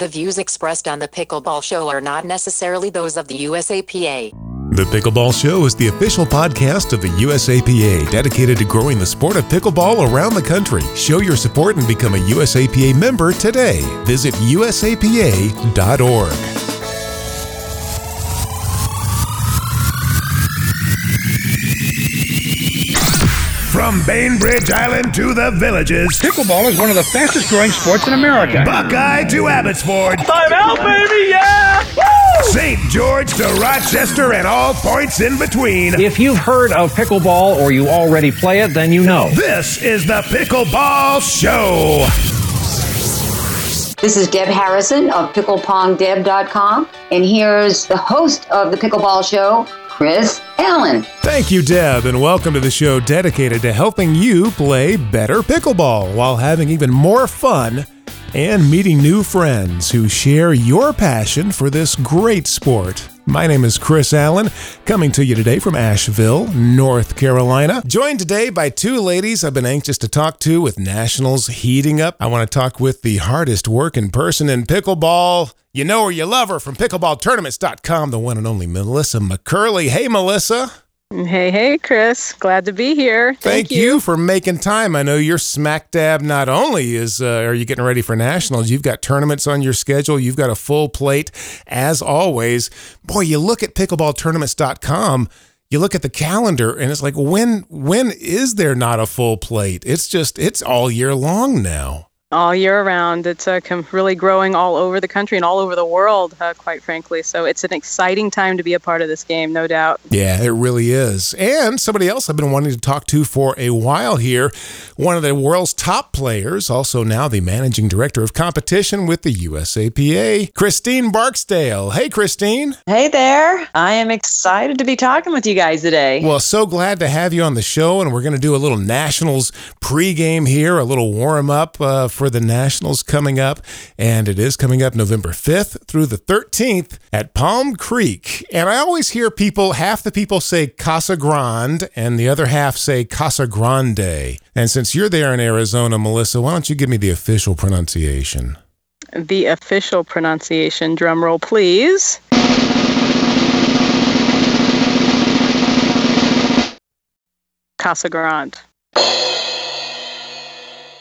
The 0.00 0.08
views 0.08 0.38
expressed 0.38 0.88
on 0.88 0.98
the 0.98 1.06
Pickleball 1.06 1.62
Show 1.62 1.88
are 1.88 2.00
not 2.00 2.24
necessarily 2.24 2.90
those 2.90 3.16
of 3.16 3.28
the 3.28 3.44
USAPA. 3.44 4.32
The 4.74 4.82
Pickleball 4.82 5.40
Show 5.40 5.66
is 5.66 5.76
the 5.76 5.86
official 5.86 6.26
podcast 6.26 6.92
of 6.92 7.00
the 7.00 7.10
USAPA 7.10 8.10
dedicated 8.10 8.58
to 8.58 8.64
growing 8.64 8.98
the 8.98 9.06
sport 9.06 9.36
of 9.36 9.44
pickleball 9.44 10.12
around 10.12 10.34
the 10.34 10.42
country. 10.42 10.82
Show 10.96 11.20
your 11.20 11.36
support 11.36 11.76
and 11.76 11.86
become 11.86 12.16
a 12.16 12.18
USAPA 12.18 12.98
member 12.98 13.32
today. 13.32 13.82
Visit 14.04 14.34
usapa.org. 14.34 15.04
From 23.84 24.02
Bainbridge 24.06 24.70
Island 24.70 25.12
to 25.12 25.34
the 25.34 25.50
villages, 25.50 26.18
Pickleball 26.18 26.70
is 26.70 26.78
one 26.78 26.88
of 26.88 26.96
the 26.96 27.02
fastest 27.02 27.50
growing 27.50 27.70
sports 27.70 28.06
in 28.06 28.14
America. 28.14 28.62
Buckeye 28.64 29.24
to 29.24 29.48
Abbotsford, 29.48 30.20
Time 30.20 30.52
out, 30.54 30.78
baby, 30.78 31.28
yeah! 31.28 31.84
Woo! 31.94 32.44
St. 32.44 32.80
George 32.88 33.34
to 33.34 33.44
Rochester, 33.60 34.32
and 34.32 34.46
all 34.46 34.72
points 34.72 35.20
in 35.20 35.38
between. 35.38 36.00
If 36.00 36.18
you've 36.18 36.38
heard 36.38 36.72
of 36.72 36.94
pickleball 36.94 37.56
or 37.56 37.72
you 37.72 37.86
already 37.88 38.32
play 38.32 38.60
it, 38.60 38.68
then 38.68 38.90
you 38.90 39.04
know. 39.04 39.28
This 39.34 39.82
is 39.82 40.06
the 40.06 40.22
Pickleball 40.22 41.20
Show. 41.20 42.06
This 44.00 44.16
is 44.16 44.28
Deb 44.28 44.48
Harrison 44.48 45.10
of 45.10 45.34
PicklePongDeb.com, 45.34 46.88
and 47.10 47.22
here's 47.22 47.86
the 47.86 47.98
host 47.98 48.50
of 48.50 48.70
the 48.70 48.78
Pickleball 48.78 49.28
Show, 49.28 49.66
Chris 49.96 50.40
Allen. 50.58 51.04
Thank 51.22 51.52
you, 51.52 51.62
Deb, 51.62 52.04
and 52.04 52.20
welcome 52.20 52.52
to 52.54 52.58
the 52.58 52.70
show 52.70 52.98
dedicated 52.98 53.62
to 53.62 53.72
helping 53.72 54.12
you 54.12 54.50
play 54.50 54.96
better 54.96 55.36
pickleball 55.36 56.16
while 56.16 56.36
having 56.36 56.68
even 56.68 56.90
more 56.90 57.28
fun 57.28 57.86
and 58.34 58.68
meeting 58.68 58.98
new 58.98 59.22
friends 59.22 59.92
who 59.92 60.08
share 60.08 60.52
your 60.52 60.92
passion 60.92 61.52
for 61.52 61.70
this 61.70 61.94
great 61.94 62.48
sport. 62.48 63.08
My 63.26 63.46
name 63.46 63.64
is 63.64 63.78
Chris 63.78 64.12
Allen, 64.12 64.50
coming 64.84 65.10
to 65.12 65.24
you 65.24 65.34
today 65.34 65.58
from 65.58 65.74
Asheville, 65.74 66.46
North 66.52 67.16
Carolina. 67.16 67.82
Joined 67.86 68.18
today 68.18 68.50
by 68.50 68.68
two 68.68 69.00
ladies 69.00 69.42
I've 69.42 69.54
been 69.54 69.64
anxious 69.64 69.96
to 69.98 70.08
talk 70.08 70.38
to 70.40 70.60
with 70.60 70.78
Nationals 70.78 71.46
heating 71.46 72.02
up. 72.02 72.16
I 72.20 72.26
want 72.26 72.48
to 72.48 72.54
talk 72.58 72.78
with 72.80 73.00
the 73.00 73.16
hardest 73.16 73.66
working 73.66 74.10
person 74.10 74.50
in 74.50 74.64
pickleball. 74.64 75.54
You 75.72 75.84
know 75.84 76.04
her, 76.04 76.10
you 76.10 76.26
love 76.26 76.50
her 76.50 76.60
from 76.60 76.76
pickleballtournaments.com, 76.76 78.10
the 78.10 78.18
one 78.18 78.36
and 78.36 78.46
only 78.46 78.66
Melissa 78.66 79.20
McCurley. 79.20 79.88
Hey, 79.88 80.06
Melissa. 80.06 80.70
Hey, 81.14 81.52
hey, 81.52 81.78
Chris. 81.78 82.32
Glad 82.32 82.64
to 82.64 82.72
be 82.72 82.96
here. 82.96 83.34
Thank, 83.34 83.70
you. 83.70 84.00
for 84.00 84.16
making 84.16 84.58
time. 84.58 84.96
I 84.96 85.04
know 85.04 85.16
you're 85.16 85.38
smack 85.38 85.92
dab. 85.92 86.20
Not 86.20 86.48
only 86.48 86.96
is 86.96 87.22
uh, 87.22 87.42
are 87.42 87.54
you 87.54 87.64
getting 87.64 87.84
ready 87.84 88.02
for 88.02 88.16
nationals, 88.16 88.68
you've 88.68 88.82
got 88.82 89.00
tournaments 89.00 89.46
on 89.46 89.62
your 89.62 89.74
schedule. 89.74 90.18
You've 90.18 90.34
got 90.34 90.50
a 90.50 90.56
full 90.56 90.88
plate, 90.88 91.30
as 91.68 92.02
always. 92.02 92.68
Boy, 93.04 93.20
you 93.20 93.38
look 93.38 93.62
at 93.62 93.76
pickleballtournaments.com. 93.76 95.28
You 95.70 95.78
look 95.78 95.94
at 95.94 96.02
the 96.02 96.10
calendar, 96.10 96.74
and 96.76 96.90
it's 96.90 97.02
like, 97.02 97.16
when 97.16 97.64
when 97.68 98.10
is 98.10 98.56
there 98.56 98.74
not 98.74 98.98
a 98.98 99.06
full 99.06 99.36
plate? 99.36 99.84
It's 99.86 100.08
just 100.08 100.36
it's 100.36 100.62
all 100.62 100.90
year 100.90 101.14
long 101.14 101.62
now 101.62 102.08
all 102.34 102.54
year 102.54 102.82
round. 102.82 103.26
It's 103.26 103.48
uh, 103.48 103.60
com- 103.60 103.86
really 103.92 104.14
growing 104.14 104.54
all 104.54 104.76
over 104.76 105.00
the 105.00 105.08
country 105.08 105.38
and 105.38 105.44
all 105.44 105.58
over 105.58 105.74
the 105.76 105.86
world, 105.86 106.34
uh, 106.40 106.52
quite 106.54 106.82
frankly. 106.82 107.22
So 107.22 107.44
it's 107.44 107.64
an 107.64 107.72
exciting 107.72 108.30
time 108.30 108.56
to 108.56 108.62
be 108.62 108.74
a 108.74 108.80
part 108.80 109.00
of 109.00 109.08
this 109.08 109.24
game, 109.24 109.52
no 109.52 109.66
doubt. 109.66 110.00
Yeah, 110.10 110.42
it 110.42 110.50
really 110.50 110.90
is. 110.90 111.34
And 111.34 111.80
somebody 111.80 112.08
else 112.08 112.28
I've 112.28 112.36
been 112.36 112.50
wanting 112.50 112.72
to 112.72 112.78
talk 112.78 113.06
to 113.06 113.24
for 113.24 113.54
a 113.56 113.70
while 113.70 114.16
here, 114.16 114.50
one 114.96 115.16
of 115.16 115.22
the 115.22 115.34
world's 115.34 115.72
top 115.72 116.12
players, 116.12 116.68
also 116.68 117.04
now 117.04 117.28
the 117.28 117.40
managing 117.40 117.88
director 117.88 118.22
of 118.22 118.34
competition 118.34 119.06
with 119.06 119.22
the 119.22 119.32
USAPA, 119.32 120.52
Christine 120.54 121.12
Barksdale. 121.12 121.90
Hey, 121.90 122.08
Christine. 122.08 122.76
Hey 122.86 123.08
there. 123.08 123.68
I 123.74 123.92
am 123.92 124.10
excited 124.10 124.78
to 124.78 124.84
be 124.84 124.96
talking 124.96 125.32
with 125.32 125.46
you 125.46 125.54
guys 125.54 125.82
today. 125.82 126.24
Well, 126.24 126.40
so 126.40 126.66
glad 126.66 126.98
to 126.98 127.08
have 127.08 127.32
you 127.32 127.42
on 127.42 127.54
the 127.54 127.62
show, 127.62 128.00
and 128.00 128.12
we're 128.12 128.22
going 128.22 128.34
to 128.34 128.40
do 128.40 128.54
a 128.54 128.58
little 128.58 128.78
Nationals 128.78 129.52
pregame 129.80 130.48
here, 130.48 130.78
a 130.78 130.84
little 130.84 131.12
warm 131.12 131.50
up 131.50 131.80
uh, 131.80 132.08
for 132.08 132.23
for 132.24 132.30
the 132.30 132.40
Nationals 132.40 133.02
coming 133.02 133.38
up, 133.38 133.60
and 133.98 134.30
it 134.30 134.38
is 134.38 134.56
coming 134.56 134.82
up 134.82 134.94
November 134.94 135.28
5th 135.28 135.86
through 135.86 136.06
the 136.06 136.16
13th 136.16 136.96
at 137.12 137.34
Palm 137.34 137.76
Creek. 137.76 138.46
And 138.50 138.66
I 138.66 138.76
always 138.76 139.10
hear 139.10 139.30
people, 139.30 139.74
half 139.74 140.02
the 140.02 140.10
people 140.10 140.40
say 140.40 140.68
Casa 140.68 141.18
Grande, 141.18 141.90
and 141.94 142.18
the 142.18 142.26
other 142.26 142.46
half 142.46 142.78
say 142.78 143.04
Casa 143.04 143.46
Grande. 143.46 144.38
And 144.54 144.70
since 144.70 144.94
you're 144.94 145.10
there 145.10 145.34
in 145.34 145.40
Arizona, 145.40 145.98
Melissa, 145.98 146.40
why 146.40 146.52
don't 146.52 146.70
you 146.70 146.74
give 146.74 146.88
me 146.88 146.96
the 146.96 147.10
official 147.10 147.54
pronunciation? 147.54 148.56
The 149.14 149.44
official 149.44 150.02
pronunciation, 150.02 150.96
drumroll 150.96 151.42
please. 151.42 152.20
Casa 157.76 158.08
Grande. 158.08 158.56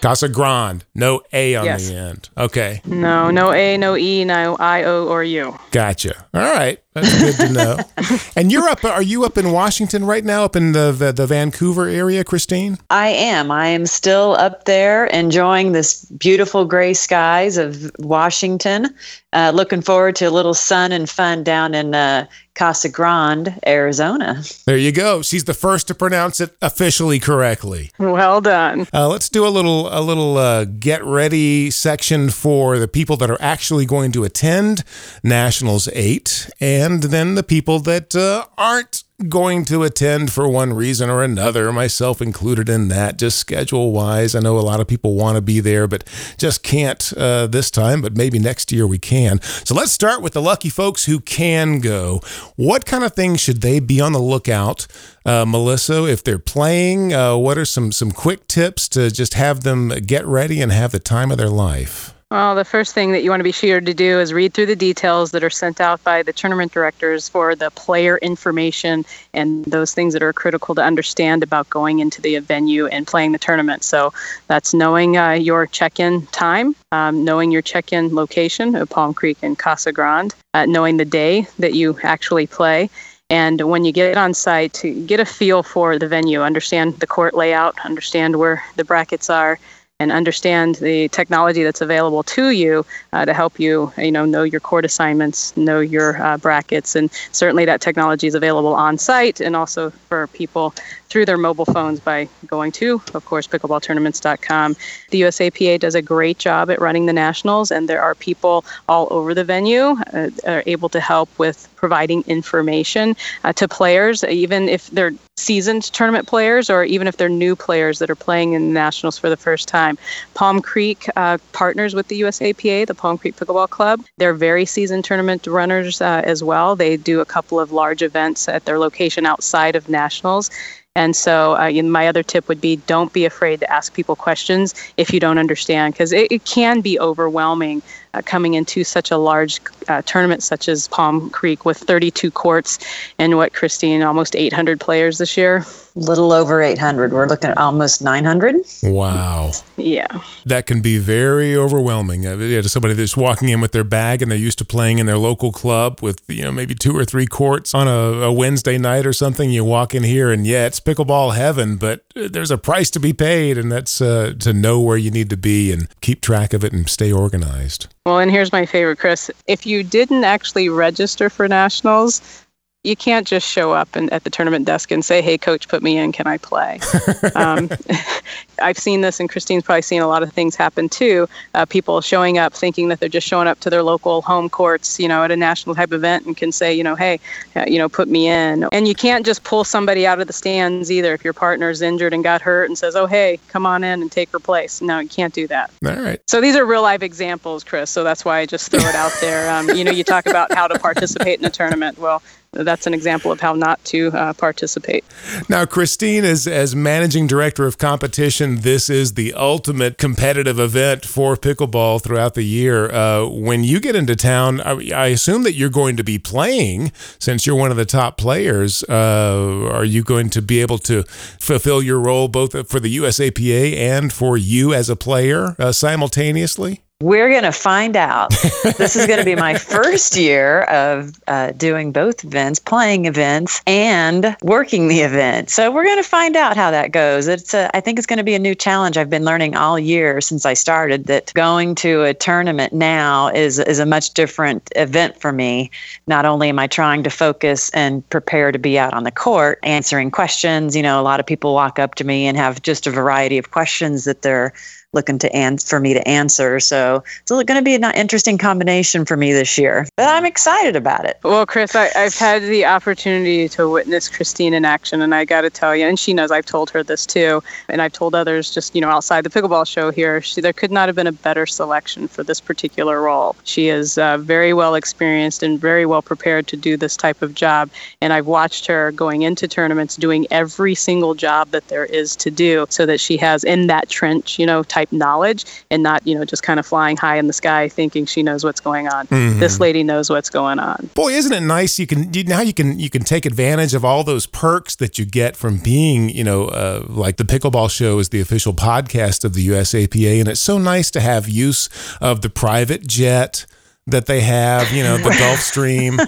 Casa 0.03 0.27
Grande, 0.27 0.83
no 0.93 1.21
A 1.31 1.55
on 1.55 1.63
Yes. 1.63 1.87
the 1.87 1.95
end. 1.95 2.29
Okay, 2.37 2.81
No, 2.85 3.31
no 3.31 3.53
A, 3.53 3.77
no 3.77 3.95
E, 3.95 4.25
no 4.25 4.57
I, 4.59 4.83
O, 4.83 5.07
or 5.07 5.23
U. 5.23 5.57
gotcha. 5.71 6.25
All 6.33 6.41
right, 6.41 6.82
that's 6.93 7.19
good 7.19 7.47
to 7.47 7.53
know. 7.53 7.77
and 8.35 8.51
you're 8.51 8.67
up? 8.69 8.83
Are 8.83 9.01
you 9.01 9.25
up 9.25 9.37
in 9.37 9.51
Washington 9.51 10.05
right 10.05 10.23
now? 10.23 10.43
Up 10.43 10.55
in 10.55 10.71
the 10.71 10.91
the, 10.91 11.11
the 11.11 11.27
Vancouver 11.27 11.87
area, 11.87 12.23
Christine? 12.23 12.77
I 12.89 13.09
am. 13.09 13.51
I 13.51 13.67
am 13.67 13.85
still 13.85 14.33
up 14.33 14.65
there 14.65 15.05
enjoying 15.07 15.71
this 15.71 16.05
beautiful 16.05 16.65
gray 16.65 16.93
skies 16.93 17.57
of 17.57 17.91
Washington. 17.99 18.93
Uh, 19.33 19.51
looking 19.53 19.81
forward 19.81 20.15
to 20.17 20.25
a 20.25 20.29
little 20.29 20.53
sun 20.53 20.91
and 20.91 21.09
fun 21.09 21.43
down 21.43 21.73
in 21.73 21.95
uh, 21.95 22.27
Casa 22.55 22.87
Grande, 22.87 23.59
Arizona. 23.65 24.43
There 24.67 24.77
you 24.77 24.91
go. 24.91 25.23
She's 25.23 25.45
the 25.45 25.55
first 25.55 25.87
to 25.87 25.95
pronounce 25.95 26.39
it 26.39 26.55
officially 26.61 27.19
correctly. 27.19 27.89
Well 27.97 28.41
done. 28.41 28.87
Uh, 28.93 29.07
let's 29.07 29.29
do 29.29 29.47
a 29.47 29.49
little 29.49 29.87
a 29.91 30.01
little 30.01 30.37
uh, 30.37 30.65
get 30.65 31.03
ready 31.03 31.71
section 31.71 32.29
for 32.29 32.77
the 32.77 32.87
people 32.87 33.17
that 33.17 33.31
are 33.31 33.41
actually 33.41 33.87
going 33.87 34.11
to 34.11 34.23
attend 34.23 34.83
Nationals 35.23 35.89
eight, 35.93 36.49
and 36.59 36.82
then 36.91 37.35
the 37.35 37.43
people 37.43 37.79
that 37.79 38.15
uh, 38.15 38.45
aren't 38.57 39.03
going 39.29 39.63
to 39.65 39.83
attend 39.83 40.31
for 40.31 40.47
one 40.49 40.73
reason 40.73 41.09
or 41.09 41.23
another, 41.23 41.71
myself 41.71 42.21
included 42.21 42.67
in 42.67 42.87
that, 42.89 43.17
just 43.17 43.37
schedule 43.39 43.91
wise. 43.91 44.35
I 44.35 44.39
know 44.39 44.57
a 44.57 44.61
lot 44.61 44.79
of 44.79 44.87
people 44.87 45.15
want 45.15 45.35
to 45.35 45.41
be 45.41 45.59
there, 45.59 45.87
but 45.87 46.03
just 46.37 46.63
can't 46.63 47.13
uh, 47.15 47.47
this 47.47 47.71
time, 47.71 48.01
but 48.01 48.17
maybe 48.17 48.39
next 48.39 48.71
year 48.71 48.85
we 48.85 48.97
can. 48.97 49.41
So 49.41 49.75
let's 49.75 49.91
start 49.91 50.21
with 50.21 50.33
the 50.33 50.41
lucky 50.41 50.69
folks 50.69 51.05
who 51.05 51.19
can 51.19 51.79
go. 51.79 52.21
What 52.55 52.85
kind 52.85 53.03
of 53.03 53.13
things 53.13 53.39
should 53.39 53.61
they 53.61 53.79
be 53.79 54.01
on 54.01 54.11
the 54.11 54.19
lookout, 54.19 54.87
uh, 55.25 55.45
Melissa, 55.45 56.05
if 56.05 56.23
they're 56.23 56.39
playing? 56.39 57.13
Uh, 57.13 57.37
what 57.37 57.57
are 57.57 57.65
some, 57.65 57.91
some 57.91 58.11
quick 58.11 58.47
tips 58.47 58.89
to 58.89 59.09
just 59.11 59.35
have 59.35 59.61
them 59.61 59.89
get 59.89 60.25
ready 60.25 60.61
and 60.61 60.71
have 60.71 60.91
the 60.91 60.99
time 60.99 61.31
of 61.31 61.37
their 61.37 61.49
life? 61.49 62.13
Well, 62.33 62.55
the 62.55 62.65
first 62.65 62.95
thing 62.95 63.11
that 63.11 63.21
you 63.21 63.29
want 63.29 63.41
to 63.41 63.43
be 63.43 63.51
sure 63.51 63.79
to 63.79 63.93
do 63.93 64.19
is 64.19 64.33
read 64.33 64.55
through 64.55 64.65
the 64.65 64.75
details 64.75 65.29
that 65.33 65.43
are 65.43 65.51
sent 65.51 65.79
out 65.79 66.03
by 66.03 66.23
the 66.23 66.33
tournament 66.33 66.71
directors 66.71 67.29
for 67.29 67.55
the 67.55 67.69
player 67.69 68.17
information 68.23 69.05
and 69.35 69.63
those 69.65 69.93
things 69.93 70.13
that 70.13 70.23
are 70.23 70.33
critical 70.33 70.73
to 70.73 70.81
understand 70.81 71.43
about 71.43 71.69
going 71.69 71.99
into 71.99 72.23
the 72.23 72.39
venue 72.39 72.87
and 72.87 73.05
playing 73.05 73.33
the 73.33 73.37
tournament. 73.37 73.83
So 73.83 74.13
that's 74.47 74.73
knowing 74.73 75.15
uh, 75.15 75.33
your 75.33 75.67
check 75.67 75.99
in 75.99 76.25
time, 76.25 76.75
um, 76.91 77.23
knowing 77.23 77.51
your 77.51 77.61
check 77.61 77.93
in 77.93 78.15
location 78.15 78.75
at 78.77 78.89
Palm 78.89 79.13
Creek 79.13 79.37
and 79.43 79.55
Casa 79.55 79.91
Grande, 79.91 80.33
uh, 80.55 80.65
knowing 80.65 80.97
the 80.97 81.05
day 81.05 81.45
that 81.59 81.75
you 81.75 81.99
actually 82.01 82.47
play. 82.47 82.89
And 83.29 83.61
when 83.61 83.85
you 83.85 83.91
get 83.91 84.17
on 84.17 84.33
site, 84.33 84.73
to 84.73 84.91
get 85.05 85.19
a 85.19 85.25
feel 85.25 85.61
for 85.61 85.99
the 85.99 86.07
venue, 86.07 86.41
understand 86.41 86.99
the 86.99 87.07
court 87.07 87.35
layout, 87.35 87.75
understand 87.85 88.37
where 88.37 88.63
the 88.75 88.83
brackets 88.83 89.29
are, 89.29 89.59
and 89.99 90.11
understand 90.11 90.75
the 90.75 91.07
technology 91.09 91.63
that's 91.63 91.81
available 91.81 92.23
to 92.23 92.49
you 92.49 92.85
uh, 93.13 93.25
to 93.25 93.33
help 93.33 93.59
you, 93.59 93.91
you 93.97 94.11
know, 94.11 94.25
know 94.25 94.43
your 94.43 94.59
court 94.59 94.85
assignments, 94.85 95.55
know 95.55 95.79
your 95.79 96.21
uh, 96.21 96.37
brackets, 96.37 96.95
and 96.95 97.11
certainly 97.31 97.65
that 97.65 97.79
technology 97.79 98.27
is 98.27 98.35
available 98.35 98.73
on 98.73 98.97
site 98.97 99.39
and 99.39 99.55
also 99.55 99.91
for 100.09 100.27
people 100.27 100.73
through 101.09 101.25
their 101.25 101.37
mobile 101.37 101.65
phones 101.65 101.99
by 101.99 102.27
going 102.47 102.71
to, 102.71 103.01
of 103.13 103.25
course, 103.25 103.47
pickleballtournaments.com. 103.47 104.75
The 105.11 105.21
USAPA 105.21 105.79
does 105.79 105.95
a 105.95 106.01
great 106.01 106.39
job 106.39 106.69
at 106.69 106.81
running 106.81 107.05
the 107.05 107.13
nationals, 107.13 107.71
and 107.71 107.87
there 107.87 108.01
are 108.01 108.15
people 108.15 108.65
all 108.89 109.07
over 109.11 109.33
the 109.33 109.43
venue 109.43 109.95
uh, 110.13 110.29
are 110.45 110.63
able 110.65 110.89
to 110.89 110.99
help 110.99 111.29
with 111.37 111.69
providing 111.75 112.23
information 112.27 113.15
uh, 113.43 113.53
to 113.53 113.67
players, 113.67 114.23
even 114.23 114.69
if 114.69 114.89
they're 114.91 115.13
seasoned 115.35 115.83
tournament 115.83 116.27
players 116.27 116.69
or 116.69 116.83
even 116.83 117.07
if 117.07 117.17
they're 117.17 117.27
new 117.27 117.55
players 117.55 117.99
that 117.99 118.09
are 118.09 118.15
playing 118.15 118.53
in 118.53 118.67
the 118.67 118.73
nationals 118.73 119.17
for 119.17 119.29
the 119.29 119.37
first 119.37 119.67
time. 119.67 119.97
Palm 120.33 120.61
Creek 120.61 121.07
uh, 121.15 121.37
partners 121.51 121.93
with 121.93 122.07
the 122.07 122.21
USAPA, 122.21 122.87
the 122.87 122.95
Palm 122.95 123.17
Creek 123.17 123.35
Pickleball 123.35 123.69
Club. 123.69 124.01
They're 124.17 124.33
very 124.33 124.65
seasoned 124.65 125.05
tournament 125.05 125.45
runners 125.47 126.01
uh, 126.01 126.21
as 126.23 126.43
well. 126.43 126.75
They 126.75 126.97
do 126.97 127.19
a 127.19 127.25
couple 127.25 127.59
of 127.59 127.71
large 127.71 128.01
events 128.01 128.47
at 128.47 128.65
their 128.65 128.79
location 128.79 129.25
outside 129.25 129.75
of 129.75 129.89
nationals. 129.89 130.49
And 130.95 131.15
so, 131.15 131.55
uh, 131.55 131.71
my 131.83 132.07
other 132.07 132.21
tip 132.21 132.47
would 132.47 132.61
be 132.61 132.75
don't 132.75 133.11
be 133.11 133.25
afraid 133.25 133.59
to 133.61 133.71
ask 133.71 133.93
people 133.93 134.15
questions 134.15 134.75
if 134.97 135.11
you 135.11 135.19
don't 135.19 135.39
understand, 135.39 135.93
because 135.95 136.11
it, 136.11 136.31
it, 136.31 136.45
can 136.45 136.81
be 136.81 136.99
overwhelming 136.99 137.81
uh, 138.13 138.21
coming 138.25 138.53
into 138.53 138.83
such 138.83 139.11
a 139.11 139.17
large 139.17 139.59
uh, 139.87 140.01
tournament 140.03 140.43
such 140.43 140.67
as 140.67 140.87
Palm 140.87 141.29
Creek 141.29 141.65
with 141.65 141.77
32 141.77 142.31
courts 142.31 142.79
and 143.19 143.37
what, 143.37 143.53
Christine, 143.53 144.03
almost 144.03 144.35
800 144.35 144.79
players 144.79 145.17
this 145.17 145.37
year? 145.37 145.65
Little 145.95 146.31
over 146.31 146.61
800. 146.61 147.13
We're 147.13 147.27
looking 147.27 147.51
at 147.51 147.57
almost 147.57 148.01
900. 148.01 148.55
Wow. 148.81 149.51
Yeah. 149.77 150.07
That 150.45 150.65
can 150.65 150.81
be 150.81 150.97
very 150.97 151.55
overwhelming. 151.55 152.25
Uh, 152.25 152.37
yeah, 152.37 152.61
to 152.61 152.69
somebody 152.69 152.95
that's 152.95 153.15
walking 153.15 153.49
in 153.49 153.61
with 153.61 153.73
their 153.73 153.83
bag 153.83 154.21
and 154.21 154.31
they're 154.31 154.37
used 154.39 154.57
to 154.57 154.65
playing 154.65 154.97
in 154.97 155.05
their 155.05 155.19
local 155.19 155.51
club 155.51 155.99
with, 156.01 156.21
you 156.27 156.41
know, 156.41 156.51
maybe 156.51 156.73
two 156.73 156.97
or 156.97 157.05
three 157.05 157.27
courts 157.27 157.75
on 157.75 157.87
a, 157.87 158.25
a 158.25 158.31
Wednesday 158.31 158.79
night 158.79 159.05
or 159.05 159.13
something. 159.13 159.51
You 159.51 159.63
walk 159.63 159.93
in 159.93 160.03
here 160.03 160.31
and 160.31 160.47
yeah, 160.47 160.65
it's 160.65 160.79
pickleball 160.79 161.35
heaven, 161.35 161.77
but 161.77 162.03
uh, 162.15 162.27
there's 162.31 162.51
a 162.51 162.57
price 162.57 162.89
to 162.91 162.99
be 162.99 163.13
paid, 163.13 163.57
and 163.57 163.71
that's 163.71 164.01
uh, 164.01 164.33
to 164.39 164.53
know 164.53 164.79
where 164.81 164.97
you 164.97 165.11
need 165.11 165.29
to 165.29 165.37
be 165.37 165.71
and 165.71 165.87
keep 166.01 166.21
track 166.21 166.53
of 166.53 166.63
it 166.63 166.73
and 166.73 166.89
stay 166.89 167.11
organized. 167.11 167.87
Well, 168.05 168.19
and 168.19 168.29
here's 168.29 168.51
my 168.51 168.65
favorite, 168.65 168.99
Chris. 168.99 169.31
If 169.47 169.65
you 169.65 169.81
didn't 169.81 170.25
actually 170.25 170.67
register 170.67 171.29
for 171.29 171.47
nationals, 171.47 172.42
you 172.83 172.97
can't 172.97 173.25
just 173.25 173.47
show 173.47 173.71
up 173.71 173.95
and, 173.95 174.11
at 174.11 174.25
the 174.25 174.29
tournament 174.29 174.65
desk 174.65 174.91
and 174.91 175.05
say, 175.05 175.21
"Hey, 175.21 175.37
coach, 175.37 175.69
put 175.69 175.81
me 175.81 175.97
in. 175.97 176.11
Can 176.11 176.27
I 176.27 176.37
play?" 176.37 176.79
um, 177.35 177.69
I've 178.61 178.77
seen 178.77 179.01
this, 179.01 179.19
and 179.19 179.29
Christine's 179.29 179.63
probably 179.63 179.81
seen 179.81 180.01
a 180.01 180.07
lot 180.07 180.21
of 180.21 180.31
things 180.33 180.55
happen 180.55 180.89
too. 180.89 181.27
Uh, 181.53 181.65
people 181.65 182.01
showing 182.01 182.37
up 182.37 182.53
thinking 182.53 182.89
that 182.89 182.99
they're 182.99 183.09
just 183.09 183.27
showing 183.27 183.47
up 183.47 183.59
to 183.61 183.69
their 183.69 183.83
local 183.83 184.21
home 184.21 184.49
courts, 184.49 184.99
you 184.99 185.07
know, 185.07 185.23
at 185.23 185.31
a 185.31 185.37
national 185.37 185.75
type 185.75 185.93
event, 185.93 186.25
and 186.25 186.35
can 186.35 186.51
say, 186.51 186.73
you 186.73 186.83
know, 186.83 186.95
"Hey, 186.95 187.19
uh, 187.55 187.63
you 187.67 187.77
know, 187.77 187.87
put 187.87 188.09
me 188.09 188.27
in." 188.27 188.67
And 188.73 188.85
you 188.85 188.95
can't 188.95 189.25
just 189.25 189.43
pull 189.43 189.63
somebody 189.63 190.05
out 190.05 190.19
of 190.19 190.27
the 190.27 190.33
stands 190.33 190.91
either. 190.91 191.13
If 191.13 191.23
your 191.23 191.33
partner's 191.33 191.81
injured 191.81 192.13
and 192.13 192.23
got 192.23 192.41
hurt, 192.41 192.65
and 192.65 192.77
says, 192.77 192.97
"Oh, 192.97 193.05
hey, 193.05 193.39
come 193.47 193.65
on 193.65 193.85
in 193.85 194.01
and 194.01 194.11
take 194.11 194.29
her 194.31 194.39
place," 194.39 194.81
no, 194.81 194.99
you 194.99 195.09
can't 195.09 195.33
do 195.33 195.47
that. 195.47 195.71
All 195.85 195.95
right. 195.95 196.19
So 196.27 196.41
these 196.41 196.57
are 196.57 196.65
real 196.65 196.81
life 196.81 197.01
examples, 197.01 197.63
Chris. 197.63 197.89
So 197.89 198.03
that's 198.03 198.25
why 198.25 198.39
I 198.39 198.45
just 198.45 198.69
throw 198.69 198.81
it 198.81 198.95
out 198.95 199.13
there. 199.21 199.49
Um, 199.49 199.69
you 199.69 199.85
know, 199.85 199.91
you 199.91 200.03
talk 200.03 200.25
about 200.25 200.51
how 200.53 200.67
to 200.67 200.77
participate 200.77 201.39
in 201.39 201.45
a 201.45 201.49
tournament. 201.49 201.97
Well, 201.97 202.21
that's 202.53 202.87
an 202.87 202.93
example 202.93 203.31
of 203.31 203.39
how 203.39 203.53
not 203.53 203.83
to 203.85 204.07
uh, 204.13 204.33
participate. 204.33 205.03
Now, 205.49 205.65
Christine, 205.65 206.23
as, 206.23 206.47
as 206.47 206.75
managing 206.75 207.27
director 207.27 207.65
of 207.65 207.77
competition, 207.77 208.57
this 208.57 208.89
is 208.89 209.15
the 209.15 209.33
ultimate 209.33 209.97
competitive 209.97 210.59
event 210.59 211.05
for 211.05 211.35
pickleball 211.35 212.01
throughout 212.01 212.35
the 212.35 212.43
year. 212.43 212.91
Uh, 212.91 213.27
when 213.27 213.63
you 213.63 213.79
get 213.79 213.95
into 213.95 214.15
town, 214.15 214.61
I, 214.61 214.91
I, 214.93 215.07
assume 215.07 215.43
that 215.43 215.53
you're 215.53 215.69
going 215.69 215.97
to 215.97 216.03
be 216.03 216.19
playing 216.19 216.91
since 217.19 217.45
you're 217.45 217.55
one 217.55 217.71
of 217.71 217.77
the 217.77 217.85
top 217.85 218.17
players. 218.17 218.83
Uh, 218.83 219.69
are 219.71 219.85
you 219.85 220.03
going 220.03 220.29
to 220.31 220.41
be 220.41 220.59
able 220.61 220.77
to 220.79 221.03
fulfill 221.03 221.81
your 221.81 221.99
role 221.99 222.27
both 222.27 222.69
for 222.69 222.79
the 222.79 222.97
USAPA 222.97 223.75
and 223.75 224.11
for 224.11 224.37
you 224.37 224.73
as 224.73 224.89
a 224.89 224.95
player 224.95 225.55
uh, 225.59 225.71
simultaneously? 225.71 226.83
We're 227.03 227.29
going 227.29 227.43
to 227.43 227.51
find 227.51 227.97
out. 227.97 228.29
this 228.77 228.95
is 228.95 229.07
going 229.07 229.19
to 229.19 229.25
be 229.25 229.35
my 229.35 229.57
first 229.57 230.15
year 230.15 230.61
of 230.63 231.21
uh, 231.27 231.51
doing 231.51 231.91
both 231.91 232.23
events, 232.23 232.59
playing 232.59 233.03
events, 233.03 233.61
and 233.67 234.37
working 234.41 234.87
the 234.87 235.01
event. 235.01 235.49
So 235.49 235.69
we're 235.69 235.83
going 235.83 236.01
to 236.01 236.07
find 236.07 236.37
out 236.37 236.55
how 236.55 236.71
that 236.71 236.93
goes. 236.93 237.27
It's 237.27 237.53
a, 237.53 237.69
I 237.75 237.81
think 237.81 237.99
it's 237.99 238.05
going 238.05 238.19
to 238.19 238.23
be 238.23 238.35
a 238.35 238.39
new 238.39 238.55
challenge. 238.55 238.97
I've 238.97 239.09
been 239.09 239.25
learning 239.25 239.53
all 239.53 239.77
year 239.77 240.21
since 240.21 240.45
I 240.45 240.53
started 240.53 241.07
that 241.07 241.33
going 241.33 241.75
to 241.75 242.03
a 242.03 242.13
tournament 242.13 242.71
now 242.71 243.27
is 243.27 243.59
is 243.59 243.79
a 243.79 243.85
much 243.85 244.13
different 244.13 244.71
event 244.77 245.19
for 245.19 245.33
me. 245.33 245.71
Not 246.07 246.23
only 246.23 246.47
am 246.47 246.57
I 246.57 246.67
trying 246.67 247.03
to 247.03 247.09
focus 247.09 247.69
and 247.71 248.09
prepare 248.11 248.53
to 248.53 248.59
be 248.59 248.79
out 248.79 248.93
on 248.93 249.03
the 249.03 249.11
court 249.11 249.59
answering 249.63 250.09
questions. 250.09 250.73
You 250.73 250.83
know, 250.83 251.01
a 251.01 251.03
lot 251.03 251.19
of 251.19 251.25
people 251.25 251.53
walk 251.53 251.79
up 251.79 251.95
to 251.95 252.05
me 252.05 252.27
and 252.27 252.37
have 252.37 252.61
just 252.61 252.87
a 252.87 252.91
variety 252.91 253.37
of 253.37 253.51
questions 253.51 254.05
that 254.05 254.21
they're 254.21 254.53
looking 254.93 255.19
to 255.19 255.35
answer 255.35 255.73
for 255.73 255.79
me 255.79 255.93
to 255.93 256.07
answer. 256.07 256.59
So 256.59 257.03
it's 257.21 257.31
going 257.31 257.45
to 257.47 257.61
be 257.61 257.75
an 257.75 257.83
interesting 257.95 258.37
combination 258.37 259.05
for 259.05 259.17
me 259.17 259.33
this 259.33 259.57
year. 259.57 259.87
But 259.97 260.07
I'm 260.07 260.25
excited 260.25 260.75
about 260.75 261.05
it. 261.05 261.19
Well, 261.23 261.45
Chris, 261.45 261.75
I, 261.75 261.87
have 261.95 262.15
had 262.15 262.43
the 262.43 262.65
opportunity 262.65 263.49
to 263.49 263.69
witness 263.69 264.07
Christine 264.07 264.53
in 264.53 264.65
action, 264.65 265.01
and 265.01 265.15
I 265.15 265.25
got 265.25 265.41
to 265.41 265.49
tell 265.49 265.75
you, 265.75 265.85
and 265.85 265.97
she 265.97 266.13
knows 266.13 266.31
I've 266.31 266.45
told 266.45 266.69
her 266.71 266.83
this 266.83 267.05
too, 267.05 267.41
and 267.69 267.81
I've 267.81 267.93
told 267.93 268.13
others 268.13 268.53
just 268.53 268.75
you 268.75 268.81
know 268.81 268.89
outside 268.89 269.23
the 269.23 269.29
pickleball 269.29 269.65
show 269.65 269.91
here. 269.91 270.21
She, 270.21 270.41
there 270.41 270.53
could 270.53 270.71
not 270.71 270.89
have 270.89 270.95
been 270.95 271.07
a 271.07 271.11
better 271.11 271.45
selection 271.45 272.07
for 272.07 272.23
this 272.23 272.39
particular 272.39 273.01
role. 273.01 273.35
She 273.43 273.69
is 273.69 273.97
uh, 273.97 274.17
very 274.19 274.53
well 274.53 274.75
experienced 274.75 275.41
and 275.41 275.59
very 275.59 275.85
well 275.85 276.01
prepared 276.01 276.47
to 276.47 276.57
do 276.57 276.77
this 276.77 276.95
type 276.95 277.21
of 277.21 277.33
job, 277.33 277.69
and 278.01 278.13
I've 278.13 278.27
watched 278.27 278.67
her 278.67 278.91
going 278.91 279.23
into 279.23 279.47
tournaments 279.47 279.95
doing 279.95 280.27
every 280.29 280.75
single 280.75 281.15
job 281.15 281.49
that 281.49 281.67
there 281.69 281.85
is 281.85 282.15
to 282.17 282.29
do, 282.29 282.67
so 282.69 282.85
that 282.85 282.99
she 282.99 283.17
has 283.17 283.43
in 283.43 283.67
that 283.67 283.89
trench, 283.89 284.37
you 284.37 284.45
know, 284.45 284.61
type 284.61 284.82
type 284.83 284.91
knowledge 284.91 285.45
and 285.69 285.83
not, 285.83 286.05
you 286.05 286.15
know, 286.15 286.25
just 286.25 286.43
kind 286.43 286.59
of 286.59 286.65
flying 286.65 286.97
high 286.97 287.17
in 287.17 287.27
the 287.27 287.33
sky 287.33 287.69
thinking 287.69 288.05
she 288.05 288.23
knows 288.23 288.43
what's 288.43 288.59
going 288.59 288.87
on. 288.87 289.07
Mm-hmm. 289.07 289.39
This 289.39 289.59
lady 289.59 289.83
knows 289.83 290.09
what's 290.09 290.29
going 290.29 290.59
on. 290.59 290.89
Boy, 290.93 291.13
isn't 291.13 291.33
it 291.33 291.41
nice? 291.41 291.79
You 291.79 291.87
can 291.87 292.13
you, 292.13 292.23
now 292.23 292.41
you 292.41 292.53
can 292.53 292.79
you 292.79 292.89
can 292.89 293.03
take 293.03 293.25
advantage 293.25 293.73
of 293.73 293.85
all 293.85 294.03
those 294.03 294.25
perks 294.25 294.75
that 294.77 294.99
you 294.99 295.05
get 295.05 295.35
from 295.35 295.57
being, 295.57 296.09
you 296.09 296.23
know, 296.23 296.45
uh, 296.45 296.85
like 296.87 297.17
the 297.17 297.23
Pickleball 297.23 297.71
Show 297.71 297.99
is 297.99 298.09
the 298.09 298.21
official 298.21 298.53
podcast 298.53 299.23
of 299.23 299.33
the 299.33 299.47
USAPA, 299.47 300.19
and 300.19 300.27
it's 300.27 300.41
so 300.41 300.57
nice 300.57 300.91
to 300.91 301.01
have 301.01 301.29
use 301.29 301.69
of 302.01 302.21
the 302.21 302.29
private 302.29 302.85
jet 302.85 303.45
that 303.87 304.05
they 304.05 304.21
have, 304.21 304.71
you 304.71 304.83
know, 304.83 304.97
the 304.97 305.09
Gulfstream. 305.21 305.99